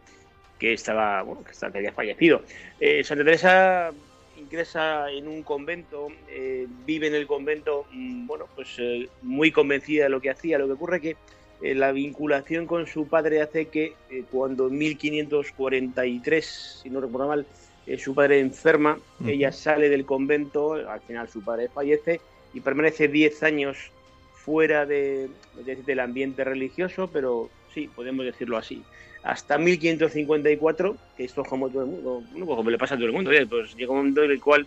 que 0.58 0.72
estaba, 0.72 1.22
bueno, 1.22 1.44
que, 1.44 1.52
estaba- 1.52 1.76
había 1.76 1.92
fallecido. 1.92 2.42
Eh, 2.80 3.02
Santa 3.04 3.24
Teresa 3.24 3.92
ingresa 4.38 5.10
en 5.10 5.28
un 5.28 5.42
convento, 5.42 6.08
vive 6.84 7.06
en 7.08 7.14
el 7.14 7.26
convento, 7.26 7.86
mm, 7.90 8.26
bueno, 8.26 8.46
pues 8.54 8.76
muy 9.22 9.50
convencida 9.50 10.04
de 10.04 10.10
lo 10.10 10.20
que 10.20 10.30
hacía. 10.30 10.58
Lo 10.58 10.66
que 10.66 10.74
ocurre 10.74 11.00
que 11.00 11.16
la 11.74 11.90
vinculación 11.90 12.66
con 12.66 12.86
su 12.86 13.08
padre 13.08 13.40
hace 13.40 13.68
que 13.68 13.94
cuando 14.30 14.68
en 14.68 14.76
1543, 14.76 16.80
si 16.82 16.90
no 16.90 17.00
recuerdo 17.00 17.28
mal, 17.28 17.46
eh, 17.86 17.98
su 17.98 18.14
padre 18.14 18.40
enferma, 18.40 18.98
Ujú. 19.20 19.30
ella 19.30 19.52
sale 19.52 19.88
del 19.88 20.04
convento, 20.04 20.74
al 20.74 21.00
final 21.00 21.28
su 21.28 21.42
padre 21.42 21.68
fallece 21.68 22.20
y 22.52 22.60
permanece 22.60 23.08
10 23.08 23.42
años 23.42 23.92
fuera 24.32 24.86
de, 24.86 25.28
decir 25.64 25.84
del 25.84 26.00
ambiente 26.00 26.44
religioso, 26.44 27.10
pero 27.12 27.50
sí, 27.72 27.88
podemos 27.94 28.24
decirlo 28.24 28.56
así. 28.56 28.82
Hasta 29.22 29.58
1554, 29.58 30.96
que 31.16 31.24
esto 31.24 31.42
es 31.42 31.48
como 31.48 31.68
todo 31.68 31.82
el 31.82 31.88
mundo, 31.88 32.22
bueno, 32.30 32.46
pues 32.46 32.56
como 32.56 32.70
le 32.70 32.78
pasa 32.78 32.94
a 32.94 32.98
todo 32.98 33.06
el 33.06 33.12
mundo, 33.12 33.30
pues 33.48 33.74
llega 33.74 33.90
un 33.90 33.98
momento 33.98 34.22
en 34.22 34.30
el 34.30 34.40
cual 34.40 34.66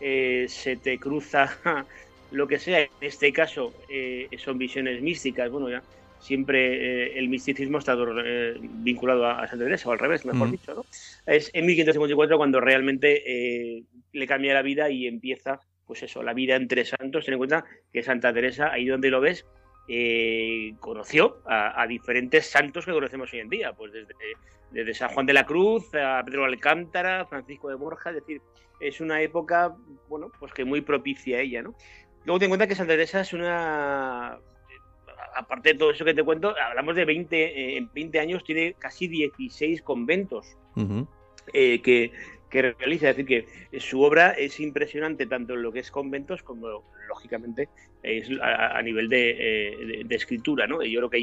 eh, 0.00 0.46
se 0.48 0.76
te 0.76 0.98
cruza 0.98 1.56
lo 2.32 2.46
que 2.46 2.58
sea, 2.58 2.80
en 2.80 2.88
este 3.00 3.32
caso 3.32 3.72
eh, 3.88 4.28
son 4.38 4.58
visiones 4.58 5.00
místicas, 5.02 5.50
bueno, 5.50 5.70
ya 5.70 5.82
siempre 6.26 6.58
eh, 7.14 7.18
el 7.18 7.28
misticismo 7.28 7.78
está 7.78 7.96
eh, 8.24 8.56
vinculado 8.60 9.26
a, 9.26 9.42
a 9.42 9.46
Santa 9.46 9.64
Teresa, 9.64 9.88
o 9.88 9.92
al 9.92 9.98
revés, 9.98 10.26
mejor 10.26 10.50
dicho, 10.50 10.74
¿no? 10.74 10.84
Es 11.24 11.50
en 11.54 11.66
1554 11.66 12.36
cuando 12.36 12.60
realmente 12.60 13.22
eh, 13.24 13.84
le 14.12 14.26
cambia 14.26 14.52
la 14.52 14.62
vida 14.62 14.90
y 14.90 15.06
empieza, 15.06 15.60
pues 15.86 16.02
eso, 16.02 16.22
la 16.22 16.34
vida 16.34 16.56
entre 16.56 16.84
santos. 16.84 17.24
Ten 17.24 17.34
en 17.34 17.38
cuenta 17.38 17.64
que 17.92 18.02
Santa 18.02 18.32
Teresa, 18.32 18.72
ahí 18.72 18.86
donde 18.86 19.10
lo 19.10 19.20
ves, 19.20 19.46
eh, 19.88 20.74
conoció 20.80 21.38
a, 21.46 21.80
a 21.80 21.86
diferentes 21.86 22.46
santos 22.46 22.84
que 22.84 22.92
conocemos 22.92 23.32
hoy 23.32 23.38
en 23.38 23.48
día, 23.48 23.72
pues 23.72 23.92
desde, 23.92 24.14
desde 24.72 24.94
San 24.94 25.10
Juan 25.10 25.26
de 25.26 25.32
la 25.32 25.46
Cruz 25.46 25.94
a 25.94 26.22
Pedro 26.24 26.44
Alcántara, 26.44 27.24
Francisco 27.26 27.68
de 27.68 27.76
Borja, 27.76 28.10
es 28.10 28.16
decir, 28.16 28.40
es 28.80 29.00
una 29.00 29.22
época, 29.22 29.76
bueno, 30.08 30.32
pues 30.40 30.52
que 30.52 30.64
muy 30.64 30.80
propicia 30.80 31.38
a 31.38 31.40
ella, 31.40 31.62
¿no? 31.62 31.76
Luego 32.24 32.40
ten 32.40 32.46
en 32.46 32.50
cuenta 32.50 32.66
que 32.66 32.74
Santa 32.74 32.94
Teresa 32.94 33.20
es 33.20 33.32
una 33.32 34.40
aparte 35.34 35.72
de 35.72 35.78
todo 35.78 35.90
eso 35.90 36.04
que 36.04 36.14
te 36.14 36.22
cuento, 36.22 36.54
hablamos 36.58 36.94
de 36.96 37.04
20, 37.04 37.44
eh, 37.44 37.76
en 37.76 37.90
20 37.92 38.20
años 38.20 38.44
tiene 38.44 38.74
casi 38.78 39.08
16 39.08 39.82
conventos 39.82 40.56
eh, 41.52 41.80
que, 41.82 42.12
que 42.50 42.62
realiza. 42.72 43.10
Es 43.10 43.16
decir, 43.16 43.46
que 43.72 43.78
su 43.80 44.02
obra 44.02 44.30
es 44.32 44.60
impresionante 44.60 45.26
tanto 45.26 45.54
en 45.54 45.62
lo 45.62 45.72
que 45.72 45.80
es 45.80 45.90
conventos 45.90 46.42
como, 46.42 46.82
lógicamente, 47.08 47.68
es 48.02 48.28
a, 48.40 48.76
a 48.78 48.82
nivel 48.82 49.08
de, 49.08 49.30
eh, 49.30 49.76
de- 49.86 50.04
de 50.04 50.14
escritura. 50.14 50.66
¿no? 50.66 50.82
Yo 50.82 51.00
creo 51.00 51.10
que 51.10 51.16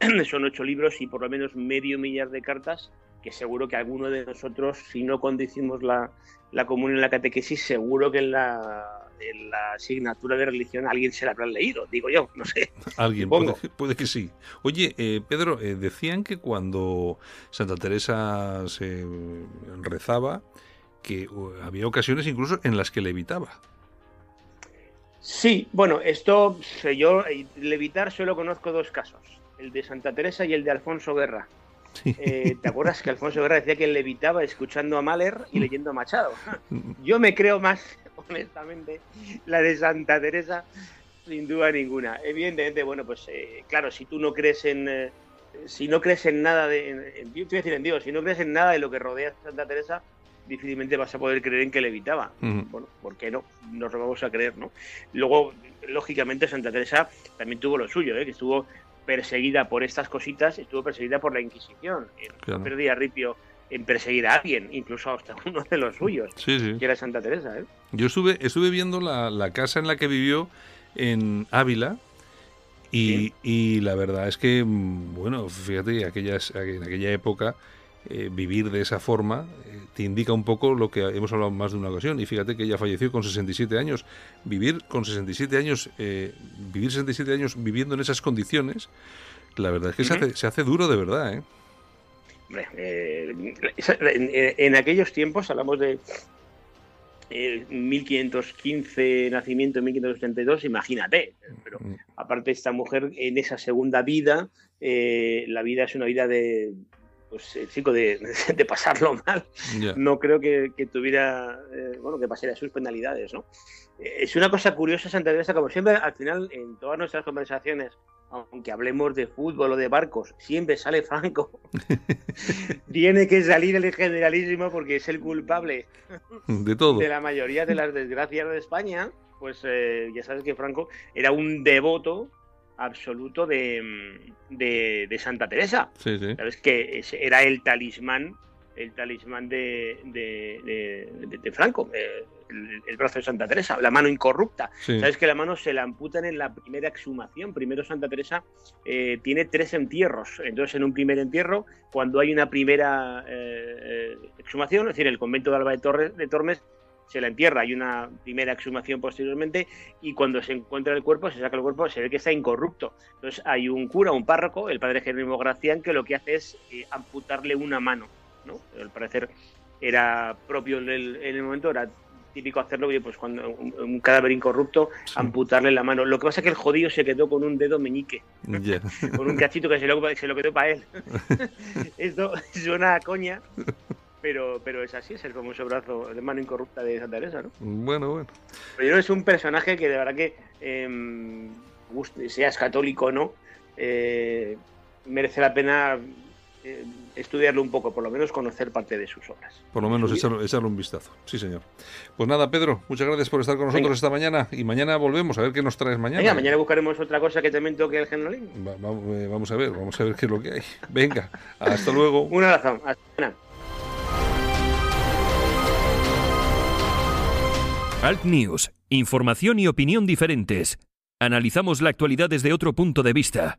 hay, 0.00 0.24
son 0.24 0.44
ocho 0.44 0.64
libros 0.64 1.00
y 1.00 1.06
por 1.06 1.20
lo 1.22 1.28
menos 1.28 1.54
medio 1.56 1.98
millar 1.98 2.30
de 2.30 2.42
cartas 2.42 2.90
que 3.22 3.32
seguro 3.32 3.66
que 3.68 3.76
alguno 3.76 4.08
de 4.10 4.24
nosotros, 4.24 4.78
si 4.78 5.02
no 5.02 5.20
condicimos 5.20 5.82
la, 5.82 6.12
la 6.52 6.64
común 6.66 6.92
en 6.92 7.00
la 7.00 7.10
catequesis, 7.10 7.60
seguro 7.62 8.12
que 8.12 8.18
en 8.18 8.30
la, 8.30 9.05
en 9.20 9.50
la 9.50 9.74
asignatura 9.74 10.36
de 10.36 10.46
religión 10.46 10.86
alguien 10.86 11.12
se 11.12 11.24
la 11.24 11.32
habrá 11.32 11.46
leído, 11.46 11.86
digo 11.90 12.08
yo, 12.08 12.28
no 12.34 12.44
sé. 12.44 12.70
Alguien, 12.96 13.28
puede, 13.28 13.54
puede 13.76 13.96
que 13.96 14.06
sí. 14.06 14.30
Oye, 14.62 14.94
eh, 14.98 15.20
Pedro, 15.26 15.60
eh, 15.60 15.74
decían 15.74 16.24
que 16.24 16.38
cuando 16.38 17.18
Santa 17.50 17.74
Teresa 17.76 18.68
se 18.68 19.04
rezaba, 19.82 20.42
que 21.02 21.28
uh, 21.28 21.52
había 21.62 21.86
ocasiones 21.86 22.26
incluso 22.26 22.58
en 22.64 22.76
las 22.76 22.90
que 22.90 23.00
levitaba. 23.00 23.60
Sí, 25.20 25.68
bueno, 25.72 26.00
esto 26.00 26.58
yo, 26.96 27.26
eh, 27.26 27.46
levitar 27.56 28.12
solo 28.12 28.36
conozco 28.36 28.72
dos 28.72 28.90
casos, 28.90 29.20
el 29.58 29.72
de 29.72 29.82
Santa 29.82 30.12
Teresa 30.12 30.44
y 30.44 30.54
el 30.54 30.64
de 30.64 30.70
Alfonso 30.70 31.14
Guerra. 31.14 31.48
Eh, 32.04 32.56
¿Te 32.60 32.68
acuerdas 32.68 33.02
que 33.02 33.10
Alfonso 33.10 33.40
Guerra 33.40 33.56
decía 33.56 33.76
que 33.76 33.86
levitaba 33.86 34.44
escuchando 34.44 34.98
a 34.98 35.02
Mahler 35.02 35.46
y 35.50 35.60
leyendo 35.60 35.90
a 35.90 35.92
Machado? 35.94 36.32
Yo 37.02 37.18
me 37.18 37.34
creo 37.34 37.58
más, 37.58 37.80
honestamente, 38.16 39.00
la 39.46 39.62
de 39.62 39.76
Santa 39.76 40.20
Teresa, 40.20 40.64
sin 41.24 41.46
duda 41.46 41.70
ninguna. 41.72 42.20
Evidentemente, 42.24 42.82
bueno, 42.82 43.04
pues 43.04 43.26
eh, 43.28 43.64
claro, 43.68 43.90
si 43.90 44.06
tú 44.06 44.18
no 44.18 44.32
crees 44.32 44.64
en... 44.64 44.88
eh, 44.88 45.12
si 45.66 45.88
no 45.88 46.00
crees 46.00 46.26
en 46.26 46.42
nada 46.42 46.68
de... 46.68 46.90
En, 46.90 47.00
en- 47.00 47.34
yo 47.34 47.46
te 47.46 47.56
voy 47.56 47.58
a 47.58 47.62
decir 47.62 47.72
en 47.72 47.82
Dios, 47.82 48.02
si 48.04 48.12
no 48.12 48.22
crees 48.22 48.40
en 48.40 48.52
nada 48.52 48.72
de 48.72 48.78
lo 48.78 48.90
que 48.90 48.98
rodea 48.98 49.30
a 49.30 49.42
Santa 49.42 49.66
Teresa, 49.66 50.02
difícilmente 50.46 50.96
vas 50.96 51.14
a 51.14 51.18
poder 51.18 51.40
creer 51.42 51.62
en 51.62 51.70
que 51.70 51.80
levitaba. 51.80 52.32
Ujú. 52.40 52.64
Bueno, 52.70 52.88
¿por 53.00 53.16
qué 53.16 53.30
no? 53.30 53.44
Nos 53.72 53.92
lo 53.92 53.98
vamos 54.00 54.22
a 54.22 54.30
creer, 54.30 54.56
¿no? 54.56 54.70
Luego, 55.12 55.52
lógicamente, 55.88 56.46
Santa 56.46 56.70
Teresa 56.70 57.08
también 57.36 57.58
tuvo 57.58 57.78
lo 57.78 57.88
suyo, 57.88 58.16
¿eh? 58.16 58.24
que 58.24 58.30
estuvo 58.32 58.66
perseguida 59.04 59.68
por 59.68 59.82
estas 59.84 60.08
cositas, 60.08 60.58
estuvo 60.58 60.82
perseguida 60.82 61.18
por 61.20 61.32
la 61.32 61.40
Inquisición. 61.40 62.08
Eh, 62.18 62.28
Claro. 62.40 62.62
Perdía 62.62 62.94
ripio 62.94 63.36
en 63.70 63.84
perseguir 63.84 64.26
a 64.26 64.34
alguien, 64.36 64.68
incluso 64.72 65.10
hasta 65.10 65.34
uno 65.44 65.64
de 65.68 65.76
los 65.78 65.96
suyos, 65.96 66.30
Sí, 66.36 66.58
sí. 66.60 66.74
que 66.78 66.84
era 66.84 66.96
Santa 66.96 67.20
Teresa. 67.20 67.58
¿eh? 67.58 67.64
Yo 67.92 68.06
estuve, 68.06 68.38
estuve 68.40 68.70
viendo 68.70 69.00
la, 69.00 69.30
la 69.30 69.52
casa 69.52 69.78
en 69.80 69.86
la 69.86 69.96
que 69.96 70.06
vivió 70.06 70.48
en 70.94 71.46
Ávila 71.50 71.96
y, 72.92 73.32
y 73.42 73.80
la 73.80 73.94
verdad 73.94 74.28
es 74.28 74.38
que, 74.38 74.62
mm, 74.64 75.14
bueno, 75.14 75.48
fíjate, 75.48 76.04
aquellas, 76.06 76.52
en 76.54 76.82
aquella 76.84 77.10
época 77.10 77.56
eh, 78.08 78.30
vivir 78.32 78.70
de 78.70 78.80
esa 78.80 79.00
forma 79.00 79.46
eh, 79.66 79.80
te 79.94 80.04
indica 80.04 80.32
un 80.32 80.44
poco 80.44 80.74
lo 80.74 80.90
que 80.90 81.00
hemos 81.00 81.32
hablado 81.32 81.50
más 81.50 81.72
de 81.72 81.78
una 81.78 81.90
ocasión. 81.90 82.20
Y 82.20 82.26
fíjate 82.26 82.56
que 82.56 82.62
ella 82.62 82.78
falleció 82.78 83.10
con 83.10 83.24
67 83.24 83.76
años. 83.78 84.04
Vivir 84.44 84.84
con 84.88 85.04
67 85.04 85.56
años, 85.56 85.90
eh, 85.98 86.32
vivir 86.72 86.90
67 86.92 87.32
años 87.32 87.56
viviendo 87.62 87.94
en 87.96 88.00
esas 88.00 88.22
condiciones, 88.22 88.88
la 89.56 89.70
verdad 89.70 89.90
es 89.90 89.96
que 89.96 90.04
se, 90.04 90.14
hace, 90.14 90.36
se 90.36 90.46
hace 90.46 90.62
duro 90.62 90.86
de 90.86 90.96
verdad, 90.96 91.34
¿eh? 91.34 91.42
Eh, 92.76 93.54
en, 93.88 94.54
en 94.56 94.76
aquellos 94.76 95.12
tiempos, 95.12 95.50
hablamos 95.50 95.78
de 95.78 95.98
eh, 97.30 97.64
1515 97.68 99.30
nacimiento, 99.30 99.82
1532, 99.82 100.64
imagínate. 100.64 101.34
Pero 101.64 101.78
aparte 102.16 102.50
esta 102.50 102.72
mujer 102.72 103.10
en 103.16 103.38
esa 103.38 103.58
segunda 103.58 104.02
vida, 104.02 104.48
eh, 104.80 105.44
la 105.48 105.62
vida 105.62 105.84
es 105.84 105.94
una 105.94 106.06
vida 106.06 106.28
de 106.28 106.72
pues 107.28 107.56
el 107.56 107.68
chico 107.68 107.92
de, 107.92 108.20
de 108.56 108.64
pasarlo 108.64 109.20
mal, 109.26 109.44
no 109.96 110.18
creo 110.20 110.38
que, 110.38 110.70
que 110.76 110.86
tuviera, 110.86 111.58
eh, 111.74 111.98
bueno, 112.00 112.20
que 112.20 112.28
pasara 112.28 112.54
sus 112.54 112.70
penalidades, 112.70 113.32
¿no? 113.34 113.44
Eh, 113.98 114.18
Es 114.20 114.36
una 114.36 114.48
cosa 114.48 114.74
curiosa 114.76 115.08
Santa 115.08 115.32
Teresa, 115.32 115.52
como 115.52 115.68
siempre, 115.68 115.96
al 115.96 116.14
final, 116.14 116.48
en 116.52 116.76
todas 116.78 116.96
nuestras 116.98 117.24
conversaciones, 117.24 117.92
aunque 118.30 118.72
hablemos 118.72 119.14
de 119.14 119.26
fútbol 119.26 119.72
o 119.72 119.76
de 119.76 119.88
barcos, 119.88 120.34
siempre 120.38 120.76
sale 120.76 121.02
Franco. 121.02 121.50
Tiene 122.92 123.26
que 123.26 123.42
salir 123.42 123.76
el 123.76 123.94
generalísimo 123.94 124.70
porque 124.70 124.96
es 124.96 125.08
el 125.08 125.20
culpable 125.20 125.86
De 126.48 126.76
todo. 126.76 126.98
de 126.98 127.08
la 127.08 127.20
mayoría 127.20 127.66
de 127.66 127.74
las 127.74 127.92
desgracias 127.94 128.48
de 128.50 128.58
España. 128.58 129.10
Pues 129.38 129.60
eh, 129.64 130.10
ya 130.14 130.22
sabes 130.22 130.42
que 130.42 130.54
Franco 130.54 130.88
era 131.14 131.30
un 131.30 131.62
devoto 131.62 132.30
absoluto 132.78 133.46
de, 133.46 133.82
mm, 133.82 134.56
de, 134.56 135.06
de 135.08 135.18
Santa 135.18 135.48
Teresa. 135.48 135.90
Sí, 135.98 136.18
sí. 136.18 136.34
Sabes 136.36 136.56
que 136.56 137.02
era 137.12 137.42
el 137.42 137.62
talismán, 137.62 138.34
el 138.76 138.92
talismán 138.92 139.48
de, 139.48 139.98
de, 140.04 140.60
de- 140.64 141.26
de- 141.26 141.38
de 141.38 141.52
Franco, 141.52 141.90
eh, 141.94 142.24
el, 142.50 142.82
el 142.86 142.96
brazo 142.96 143.18
de 143.18 143.24
Santa 143.24 143.46
Teresa, 143.46 143.78
la 143.80 143.90
mano 143.90 144.08
incorrupta. 144.08 144.70
Sí. 144.80 144.98
Sabes 145.00 145.16
que 145.16 145.26
la 145.26 145.34
mano 145.34 145.56
se 145.56 145.72
la 145.72 145.82
amputan 145.82 146.24
en 146.24 146.38
la 146.38 146.54
primera 146.54 146.88
exhumación. 146.88 147.52
Primero 147.54 147.84
Santa 147.84 148.08
Teresa 148.08 148.42
eh, 148.84 149.18
tiene 149.22 149.44
tres 149.44 149.74
entierros. 149.74 150.40
Entonces, 150.44 150.74
en 150.76 150.84
un 150.84 150.92
primer 150.92 151.18
entierro, 151.18 151.66
cuando 151.92 152.20
hay 152.20 152.32
una 152.32 152.50
primera 152.50 153.24
eh, 153.26 153.76
eh, 153.80 154.18
exhumación, 154.38 154.88
es 154.88 154.94
decir, 154.94 155.06
el 155.06 155.18
convento 155.18 155.50
de 155.50 155.56
Alba 155.56 155.72
de, 155.72 155.78
Torres, 155.78 156.16
de 156.16 156.28
Tormes 156.28 156.62
se 157.08 157.20
la 157.20 157.28
entierra, 157.28 157.60
hay 157.60 157.72
una 157.72 158.10
primera 158.24 158.52
exhumación 158.52 159.00
posteriormente 159.00 159.68
y 160.00 160.12
cuando 160.12 160.42
se 160.42 160.52
encuentra 160.52 160.92
el 160.92 161.02
cuerpo, 161.02 161.30
se 161.30 161.40
saca 161.40 161.56
el 161.56 161.62
cuerpo, 161.62 161.88
se 161.88 162.00
ve 162.00 162.10
que 162.10 162.16
está 162.16 162.32
incorrupto. 162.32 162.94
Entonces 163.14 163.42
hay 163.46 163.68
un 163.68 163.86
cura, 163.88 164.12
un 164.12 164.26
párroco, 164.26 164.68
el 164.70 164.80
padre 164.80 165.00
Jerónimo 165.00 165.38
Gracián, 165.38 165.82
que 165.82 165.92
lo 165.92 166.04
que 166.04 166.16
hace 166.16 166.34
es 166.34 166.58
eh, 166.72 166.84
amputarle 166.90 167.54
una 167.54 167.80
mano, 167.80 168.08
¿no? 168.44 168.60
Al 168.80 168.90
parecer 168.90 169.28
era 169.80 170.36
propio 170.48 170.78
en 170.78 170.88
el, 170.88 171.16
en 171.16 171.36
el 171.36 171.42
momento, 171.42 171.70
era 171.70 171.88
típico 172.36 172.60
hacerlo, 172.60 172.88
oye, 172.88 173.00
pues 173.00 173.16
cuando 173.16 173.48
un, 173.48 173.74
un 173.78 174.00
cadáver 174.00 174.30
incorrupto, 174.30 174.90
amputarle 175.14 175.70
la 175.70 175.82
mano. 175.82 176.04
Lo 176.04 176.18
que 176.18 176.26
pasa 176.26 176.40
es 176.40 176.42
que 176.44 176.50
el 176.50 176.54
jodido 176.54 176.90
se 176.90 177.04
quedó 177.04 177.28
con 177.28 177.42
un 177.42 177.56
dedo 177.56 177.78
meñique, 177.78 178.22
Ya. 178.42 178.80
con 179.16 179.30
un 179.30 179.36
cachito 179.36 179.68
que 179.68 179.80
se 179.80 179.86
lo, 179.86 180.14
se 180.14 180.26
lo 180.26 180.34
quedó 180.36 180.52
para 180.52 180.68
él. 180.70 180.84
Esto 181.98 182.32
suena 182.52 182.96
a 182.96 183.00
coña, 183.00 183.40
pero, 184.20 184.60
pero 184.62 184.82
es 184.82 184.94
así, 184.94 185.14
es 185.14 185.24
el 185.24 185.32
famoso 185.32 185.64
brazo 185.64 186.12
de 186.12 186.20
mano 186.20 186.40
incorrupta 186.40 186.82
de 186.82 186.98
Santa 186.98 187.16
Teresa, 187.16 187.42
¿no? 187.42 187.50
Bueno, 187.60 188.10
bueno. 188.10 188.26
Pero 188.76 188.98
es 188.98 189.08
un 189.08 189.24
personaje 189.24 189.76
que 189.76 189.88
de 189.88 189.96
verdad 189.96 190.14
que, 190.14 190.36
eh, 190.60 191.48
seas 192.28 192.58
católico 192.58 193.06
o 193.06 193.12
no, 193.12 193.32
eh, 193.76 194.56
merece 195.06 195.40
la 195.40 195.54
pena 195.54 195.98
eh, 196.68 196.84
estudiarlo 197.14 197.62
un 197.62 197.70
poco, 197.70 197.94
por 197.94 198.02
lo 198.02 198.10
menos 198.10 198.32
conocer 198.32 198.72
parte 198.72 198.98
de 198.98 199.06
sus 199.06 199.28
obras. 199.30 199.54
Por 199.72 199.82
lo 199.82 199.88
menos 199.88 200.10
echarle, 200.12 200.44
echarle 200.44 200.66
un 200.68 200.76
vistazo. 200.76 201.10
Sí, 201.24 201.38
señor. 201.38 201.62
Pues 202.16 202.28
nada, 202.28 202.50
Pedro, 202.50 202.82
muchas 202.88 203.06
gracias 203.06 203.30
por 203.30 203.40
estar 203.40 203.56
con 203.56 203.66
nosotros 203.66 203.84
Venga. 203.88 203.94
esta 203.94 204.10
mañana. 204.10 204.48
Y 204.52 204.64
mañana 204.64 204.96
volvemos 204.96 205.38
a 205.38 205.42
ver 205.42 205.52
qué 205.52 205.62
nos 205.62 205.76
traes 205.76 205.98
mañana. 205.98 206.20
Venga, 206.22 206.34
mañana 206.34 206.56
buscaremos 206.56 206.98
otra 206.98 207.20
cosa 207.20 207.40
que 207.40 207.50
también 207.50 207.76
toque 207.76 207.98
el 208.00 208.06
generalín. 208.06 208.48
Va- 208.66 208.72
va- 208.76 209.14
eh, 209.14 209.28
vamos 209.30 209.50
a 209.50 209.56
ver, 209.56 209.70
vamos 209.70 210.00
a 210.00 210.04
ver 210.04 210.14
qué 210.16 210.26
es 210.26 210.30
lo 210.32 210.40
que 210.40 210.52
hay. 210.52 210.62
Venga, 210.88 211.30
hasta 211.60 211.92
luego. 211.92 212.22
Un 212.30 212.42
abrazo. 212.44 212.80
Hasta 212.84 213.00
mañana. 213.16 213.36
Alt 218.02 218.24
News, 218.24 218.70
información 218.88 219.58
y 219.58 219.66
opinión 219.66 220.06
diferentes. 220.06 220.78
Analizamos 221.18 221.80
la 221.80 221.90
actualidad 221.90 222.28
desde 222.28 222.52
otro 222.52 222.72
punto 222.74 223.02
de 223.02 223.12
vista. 223.12 223.58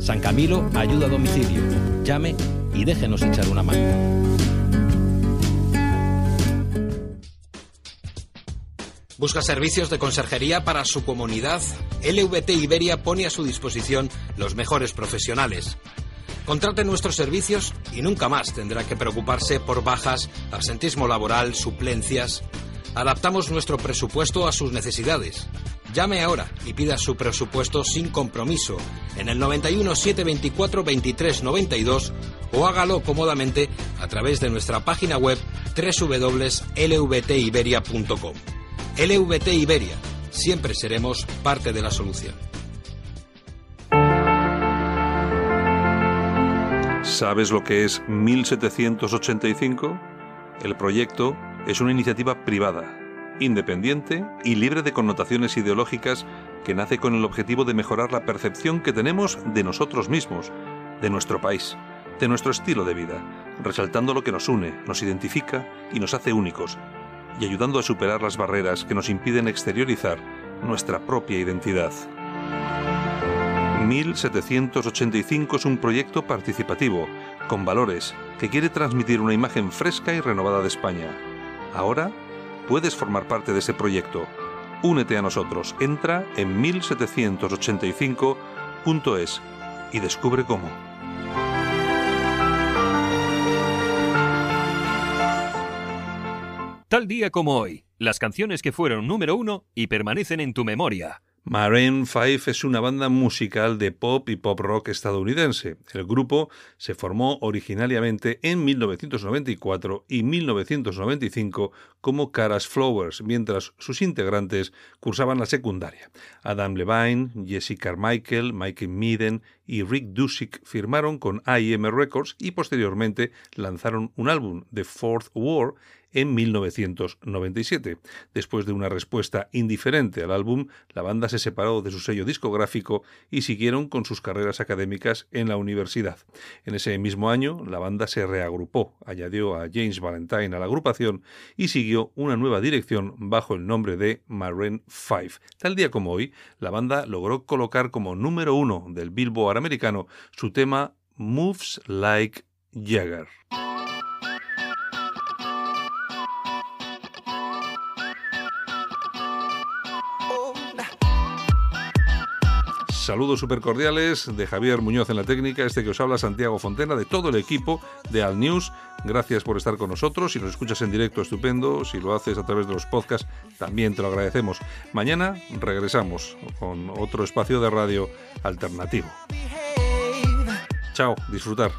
San 0.00 0.20
Camilo 0.20 0.68
ayuda 0.74 1.06
a 1.06 1.08
domicilio. 1.08 1.62
Llame 2.04 2.34
y 2.74 2.84
déjenos 2.84 3.22
echar 3.22 3.48
una 3.48 3.62
mano. 3.62 4.24
¿Busca 9.16 9.40
servicios 9.42 9.90
de 9.90 9.98
conserjería 9.98 10.64
para 10.64 10.84
su 10.84 11.04
comunidad? 11.04 11.62
LVT 12.02 12.50
Iberia 12.50 13.02
pone 13.02 13.24
a 13.24 13.30
su 13.30 13.44
disposición 13.44 14.10
los 14.36 14.54
mejores 14.54 14.92
profesionales. 14.92 15.78
Contrate 16.44 16.84
nuestros 16.84 17.16
servicios 17.16 17.72
y 17.94 18.02
nunca 18.02 18.28
más 18.28 18.52
tendrá 18.52 18.84
que 18.84 18.96
preocuparse 18.96 19.60
por 19.60 19.82
bajas, 19.82 20.28
absentismo 20.52 21.08
laboral, 21.08 21.54
suplencias. 21.54 22.42
Adaptamos 22.94 23.50
nuestro 23.50 23.78
presupuesto 23.78 24.46
a 24.46 24.52
sus 24.52 24.72
necesidades. 24.72 25.46
Llame 25.94 26.20
ahora 26.22 26.50
y 26.66 26.72
pida 26.72 26.98
su 26.98 27.14
presupuesto 27.14 27.84
sin 27.84 28.08
compromiso 28.08 28.76
en 29.16 29.28
el 29.28 29.38
91 29.38 29.94
724 29.94 30.82
23 30.82 31.44
92 31.44 32.12
o 32.52 32.66
hágalo 32.66 33.00
cómodamente 33.00 33.68
a 34.00 34.08
través 34.08 34.40
de 34.40 34.50
nuestra 34.50 34.84
página 34.84 35.18
web 35.18 35.38
www.lvtiberia.com. 35.76 38.34
LVT 38.96 39.48
Iberia, 39.54 39.94
siempre 40.30 40.74
seremos 40.74 41.26
parte 41.44 41.72
de 41.72 41.82
la 41.82 41.92
solución. 41.92 42.34
¿Sabes 47.04 47.52
lo 47.52 47.62
que 47.62 47.84
es 47.84 48.02
1785? 48.08 49.96
El 50.64 50.76
proyecto 50.76 51.36
es 51.68 51.80
una 51.80 51.92
iniciativa 51.92 52.44
privada, 52.44 53.03
independiente 53.40 54.24
y 54.44 54.54
libre 54.54 54.82
de 54.82 54.92
connotaciones 54.92 55.56
ideológicas 55.56 56.26
que 56.64 56.74
nace 56.74 56.98
con 56.98 57.14
el 57.14 57.24
objetivo 57.24 57.64
de 57.64 57.74
mejorar 57.74 58.12
la 58.12 58.24
percepción 58.24 58.80
que 58.80 58.92
tenemos 58.92 59.38
de 59.54 59.64
nosotros 59.64 60.08
mismos, 60.08 60.52
de 61.00 61.10
nuestro 61.10 61.40
país, 61.40 61.76
de 62.20 62.28
nuestro 62.28 62.50
estilo 62.50 62.84
de 62.84 62.94
vida, 62.94 63.22
resaltando 63.62 64.14
lo 64.14 64.24
que 64.24 64.32
nos 64.32 64.48
une, 64.48 64.74
nos 64.86 65.02
identifica 65.02 65.68
y 65.92 66.00
nos 66.00 66.14
hace 66.14 66.32
únicos, 66.32 66.78
y 67.40 67.44
ayudando 67.44 67.78
a 67.78 67.82
superar 67.82 68.22
las 68.22 68.36
barreras 68.36 68.84
que 68.84 68.94
nos 68.94 69.10
impiden 69.10 69.48
exteriorizar 69.48 70.18
nuestra 70.62 71.00
propia 71.00 71.38
identidad. 71.38 71.92
1785 73.84 75.56
es 75.56 75.64
un 75.64 75.76
proyecto 75.76 76.26
participativo, 76.26 77.06
con 77.48 77.64
valores, 77.64 78.14
que 78.38 78.48
quiere 78.48 78.70
transmitir 78.70 79.20
una 79.20 79.34
imagen 79.34 79.70
fresca 79.70 80.14
y 80.14 80.20
renovada 80.20 80.62
de 80.62 80.68
España. 80.68 81.08
Ahora 81.74 82.10
puedes 82.68 82.96
formar 82.96 83.28
parte 83.28 83.52
de 83.52 83.60
ese 83.60 83.74
proyecto. 83.74 84.26
Únete 84.82 85.16
a 85.16 85.22
nosotros, 85.22 85.76
entra 85.80 86.26
en 86.36 86.60
1785.es 86.62 89.40
y 89.92 90.00
descubre 90.00 90.44
cómo. 90.44 90.68
Tal 96.88 97.08
día 97.08 97.30
como 97.30 97.56
hoy, 97.56 97.86
las 97.98 98.18
canciones 98.18 98.60
que 98.62 98.70
fueron 98.70 99.08
número 99.08 99.34
uno 99.34 99.64
y 99.74 99.88
permanecen 99.88 100.40
en 100.40 100.54
tu 100.54 100.64
memoria. 100.64 101.22
Maroon 101.46 102.06
5 102.06 102.50
es 102.50 102.64
una 102.64 102.80
banda 102.80 103.10
musical 103.10 103.76
de 103.76 103.92
pop 103.92 104.30
y 104.30 104.36
pop 104.36 104.58
rock 104.60 104.88
estadounidense. 104.88 105.76
El 105.92 106.06
grupo 106.06 106.48
se 106.78 106.94
formó 106.94 107.36
originariamente 107.42 108.38
en 108.40 108.64
1994 108.64 110.06
y 110.08 110.22
1995 110.22 111.70
como 112.00 112.32
Caras 112.32 112.66
Flowers, 112.66 113.20
mientras 113.20 113.74
sus 113.76 114.00
integrantes 114.00 114.72
cursaban 115.00 115.38
la 115.38 115.44
secundaria. 115.44 116.10
Adam 116.42 116.76
Levine, 116.76 117.28
Jesse 117.46 117.76
Carmichael, 117.78 118.54
Michael 118.54 118.88
Meaden 118.88 119.42
y 119.66 119.82
Rick 119.82 120.14
Dusick 120.14 120.64
firmaron 120.64 121.18
con 121.18 121.42
IM 121.46 121.84
Records 121.94 122.36
y 122.38 122.52
posteriormente 122.52 123.32
lanzaron 123.52 124.12
un 124.16 124.30
álbum, 124.30 124.64
The 124.72 124.84
Fourth 124.84 125.28
War, 125.34 125.74
en 126.14 126.34
1997. 126.34 127.98
Después 128.32 128.64
de 128.64 128.72
una 128.72 128.88
respuesta 128.88 129.48
indiferente 129.52 130.22
al 130.22 130.30
álbum, 130.30 130.68
la 130.94 131.02
banda 131.02 131.28
se 131.28 131.38
separó 131.38 131.82
de 131.82 131.90
su 131.90 132.00
sello 132.00 132.24
discográfico 132.24 133.02
y 133.30 133.42
siguieron 133.42 133.88
con 133.88 134.04
sus 134.04 134.20
carreras 134.20 134.60
académicas 134.60 135.26
en 135.30 135.48
la 135.48 135.56
universidad. 135.56 136.18
En 136.64 136.74
ese 136.74 136.96
mismo 136.98 137.30
año, 137.30 137.64
la 137.66 137.78
banda 137.78 138.06
se 138.06 138.26
reagrupó, 138.26 138.94
añadió 139.04 139.56
a 139.56 139.68
James 139.72 140.00
Valentine 140.00 140.56
a 140.56 140.58
la 140.58 140.64
agrupación 140.64 141.22
y 141.56 141.68
siguió 141.68 142.12
una 142.14 142.36
nueva 142.36 142.60
dirección 142.60 143.14
bajo 143.18 143.54
el 143.54 143.66
nombre 143.66 143.96
de 143.96 144.22
Maroon 144.26 144.82
5. 144.88 145.34
Tal 145.58 145.76
día 145.76 145.90
como 145.90 146.12
hoy, 146.12 146.32
la 146.58 146.70
banda 146.70 147.06
logró 147.06 147.44
colocar 147.44 147.90
como 147.90 148.14
número 148.14 148.54
uno 148.54 148.86
del 148.88 149.10
Billboard 149.10 149.58
americano 149.58 150.06
su 150.32 150.52
tema 150.52 150.94
Moves 151.16 151.80
Like 151.86 152.44
Jagger. 152.72 153.28
Saludos 163.04 163.38
súper 163.38 163.60
cordiales 163.60 164.34
de 164.34 164.46
Javier 164.46 164.80
Muñoz 164.80 165.10
en 165.10 165.16
la 165.16 165.24
técnica, 165.24 165.62
este 165.62 165.84
que 165.84 165.90
os 165.90 166.00
habla 166.00 166.16
Santiago 166.16 166.58
Fontena, 166.58 166.96
de 166.96 167.04
todo 167.04 167.28
el 167.28 167.36
equipo 167.36 167.82
de 168.08 168.22
Al 168.22 168.40
News. 168.40 168.72
Gracias 169.04 169.44
por 169.44 169.58
estar 169.58 169.76
con 169.76 169.90
nosotros. 169.90 170.32
Si 170.32 170.38
nos 170.38 170.48
escuchas 170.48 170.80
en 170.80 170.90
directo, 170.90 171.20
estupendo. 171.20 171.84
Si 171.84 172.00
lo 172.00 172.14
haces 172.14 172.38
a 172.38 172.46
través 172.46 172.66
de 172.66 172.72
los 172.72 172.86
podcasts, 172.86 173.28
también 173.58 173.94
te 173.94 174.00
lo 174.00 174.08
agradecemos. 174.08 174.58
Mañana 174.94 175.34
regresamos 175.60 176.34
con 176.58 176.88
otro 176.98 177.24
espacio 177.24 177.60
de 177.60 177.68
radio 177.68 178.08
alternativo. 178.42 179.08
Chao, 180.94 181.14
disfrutar. 181.30 181.72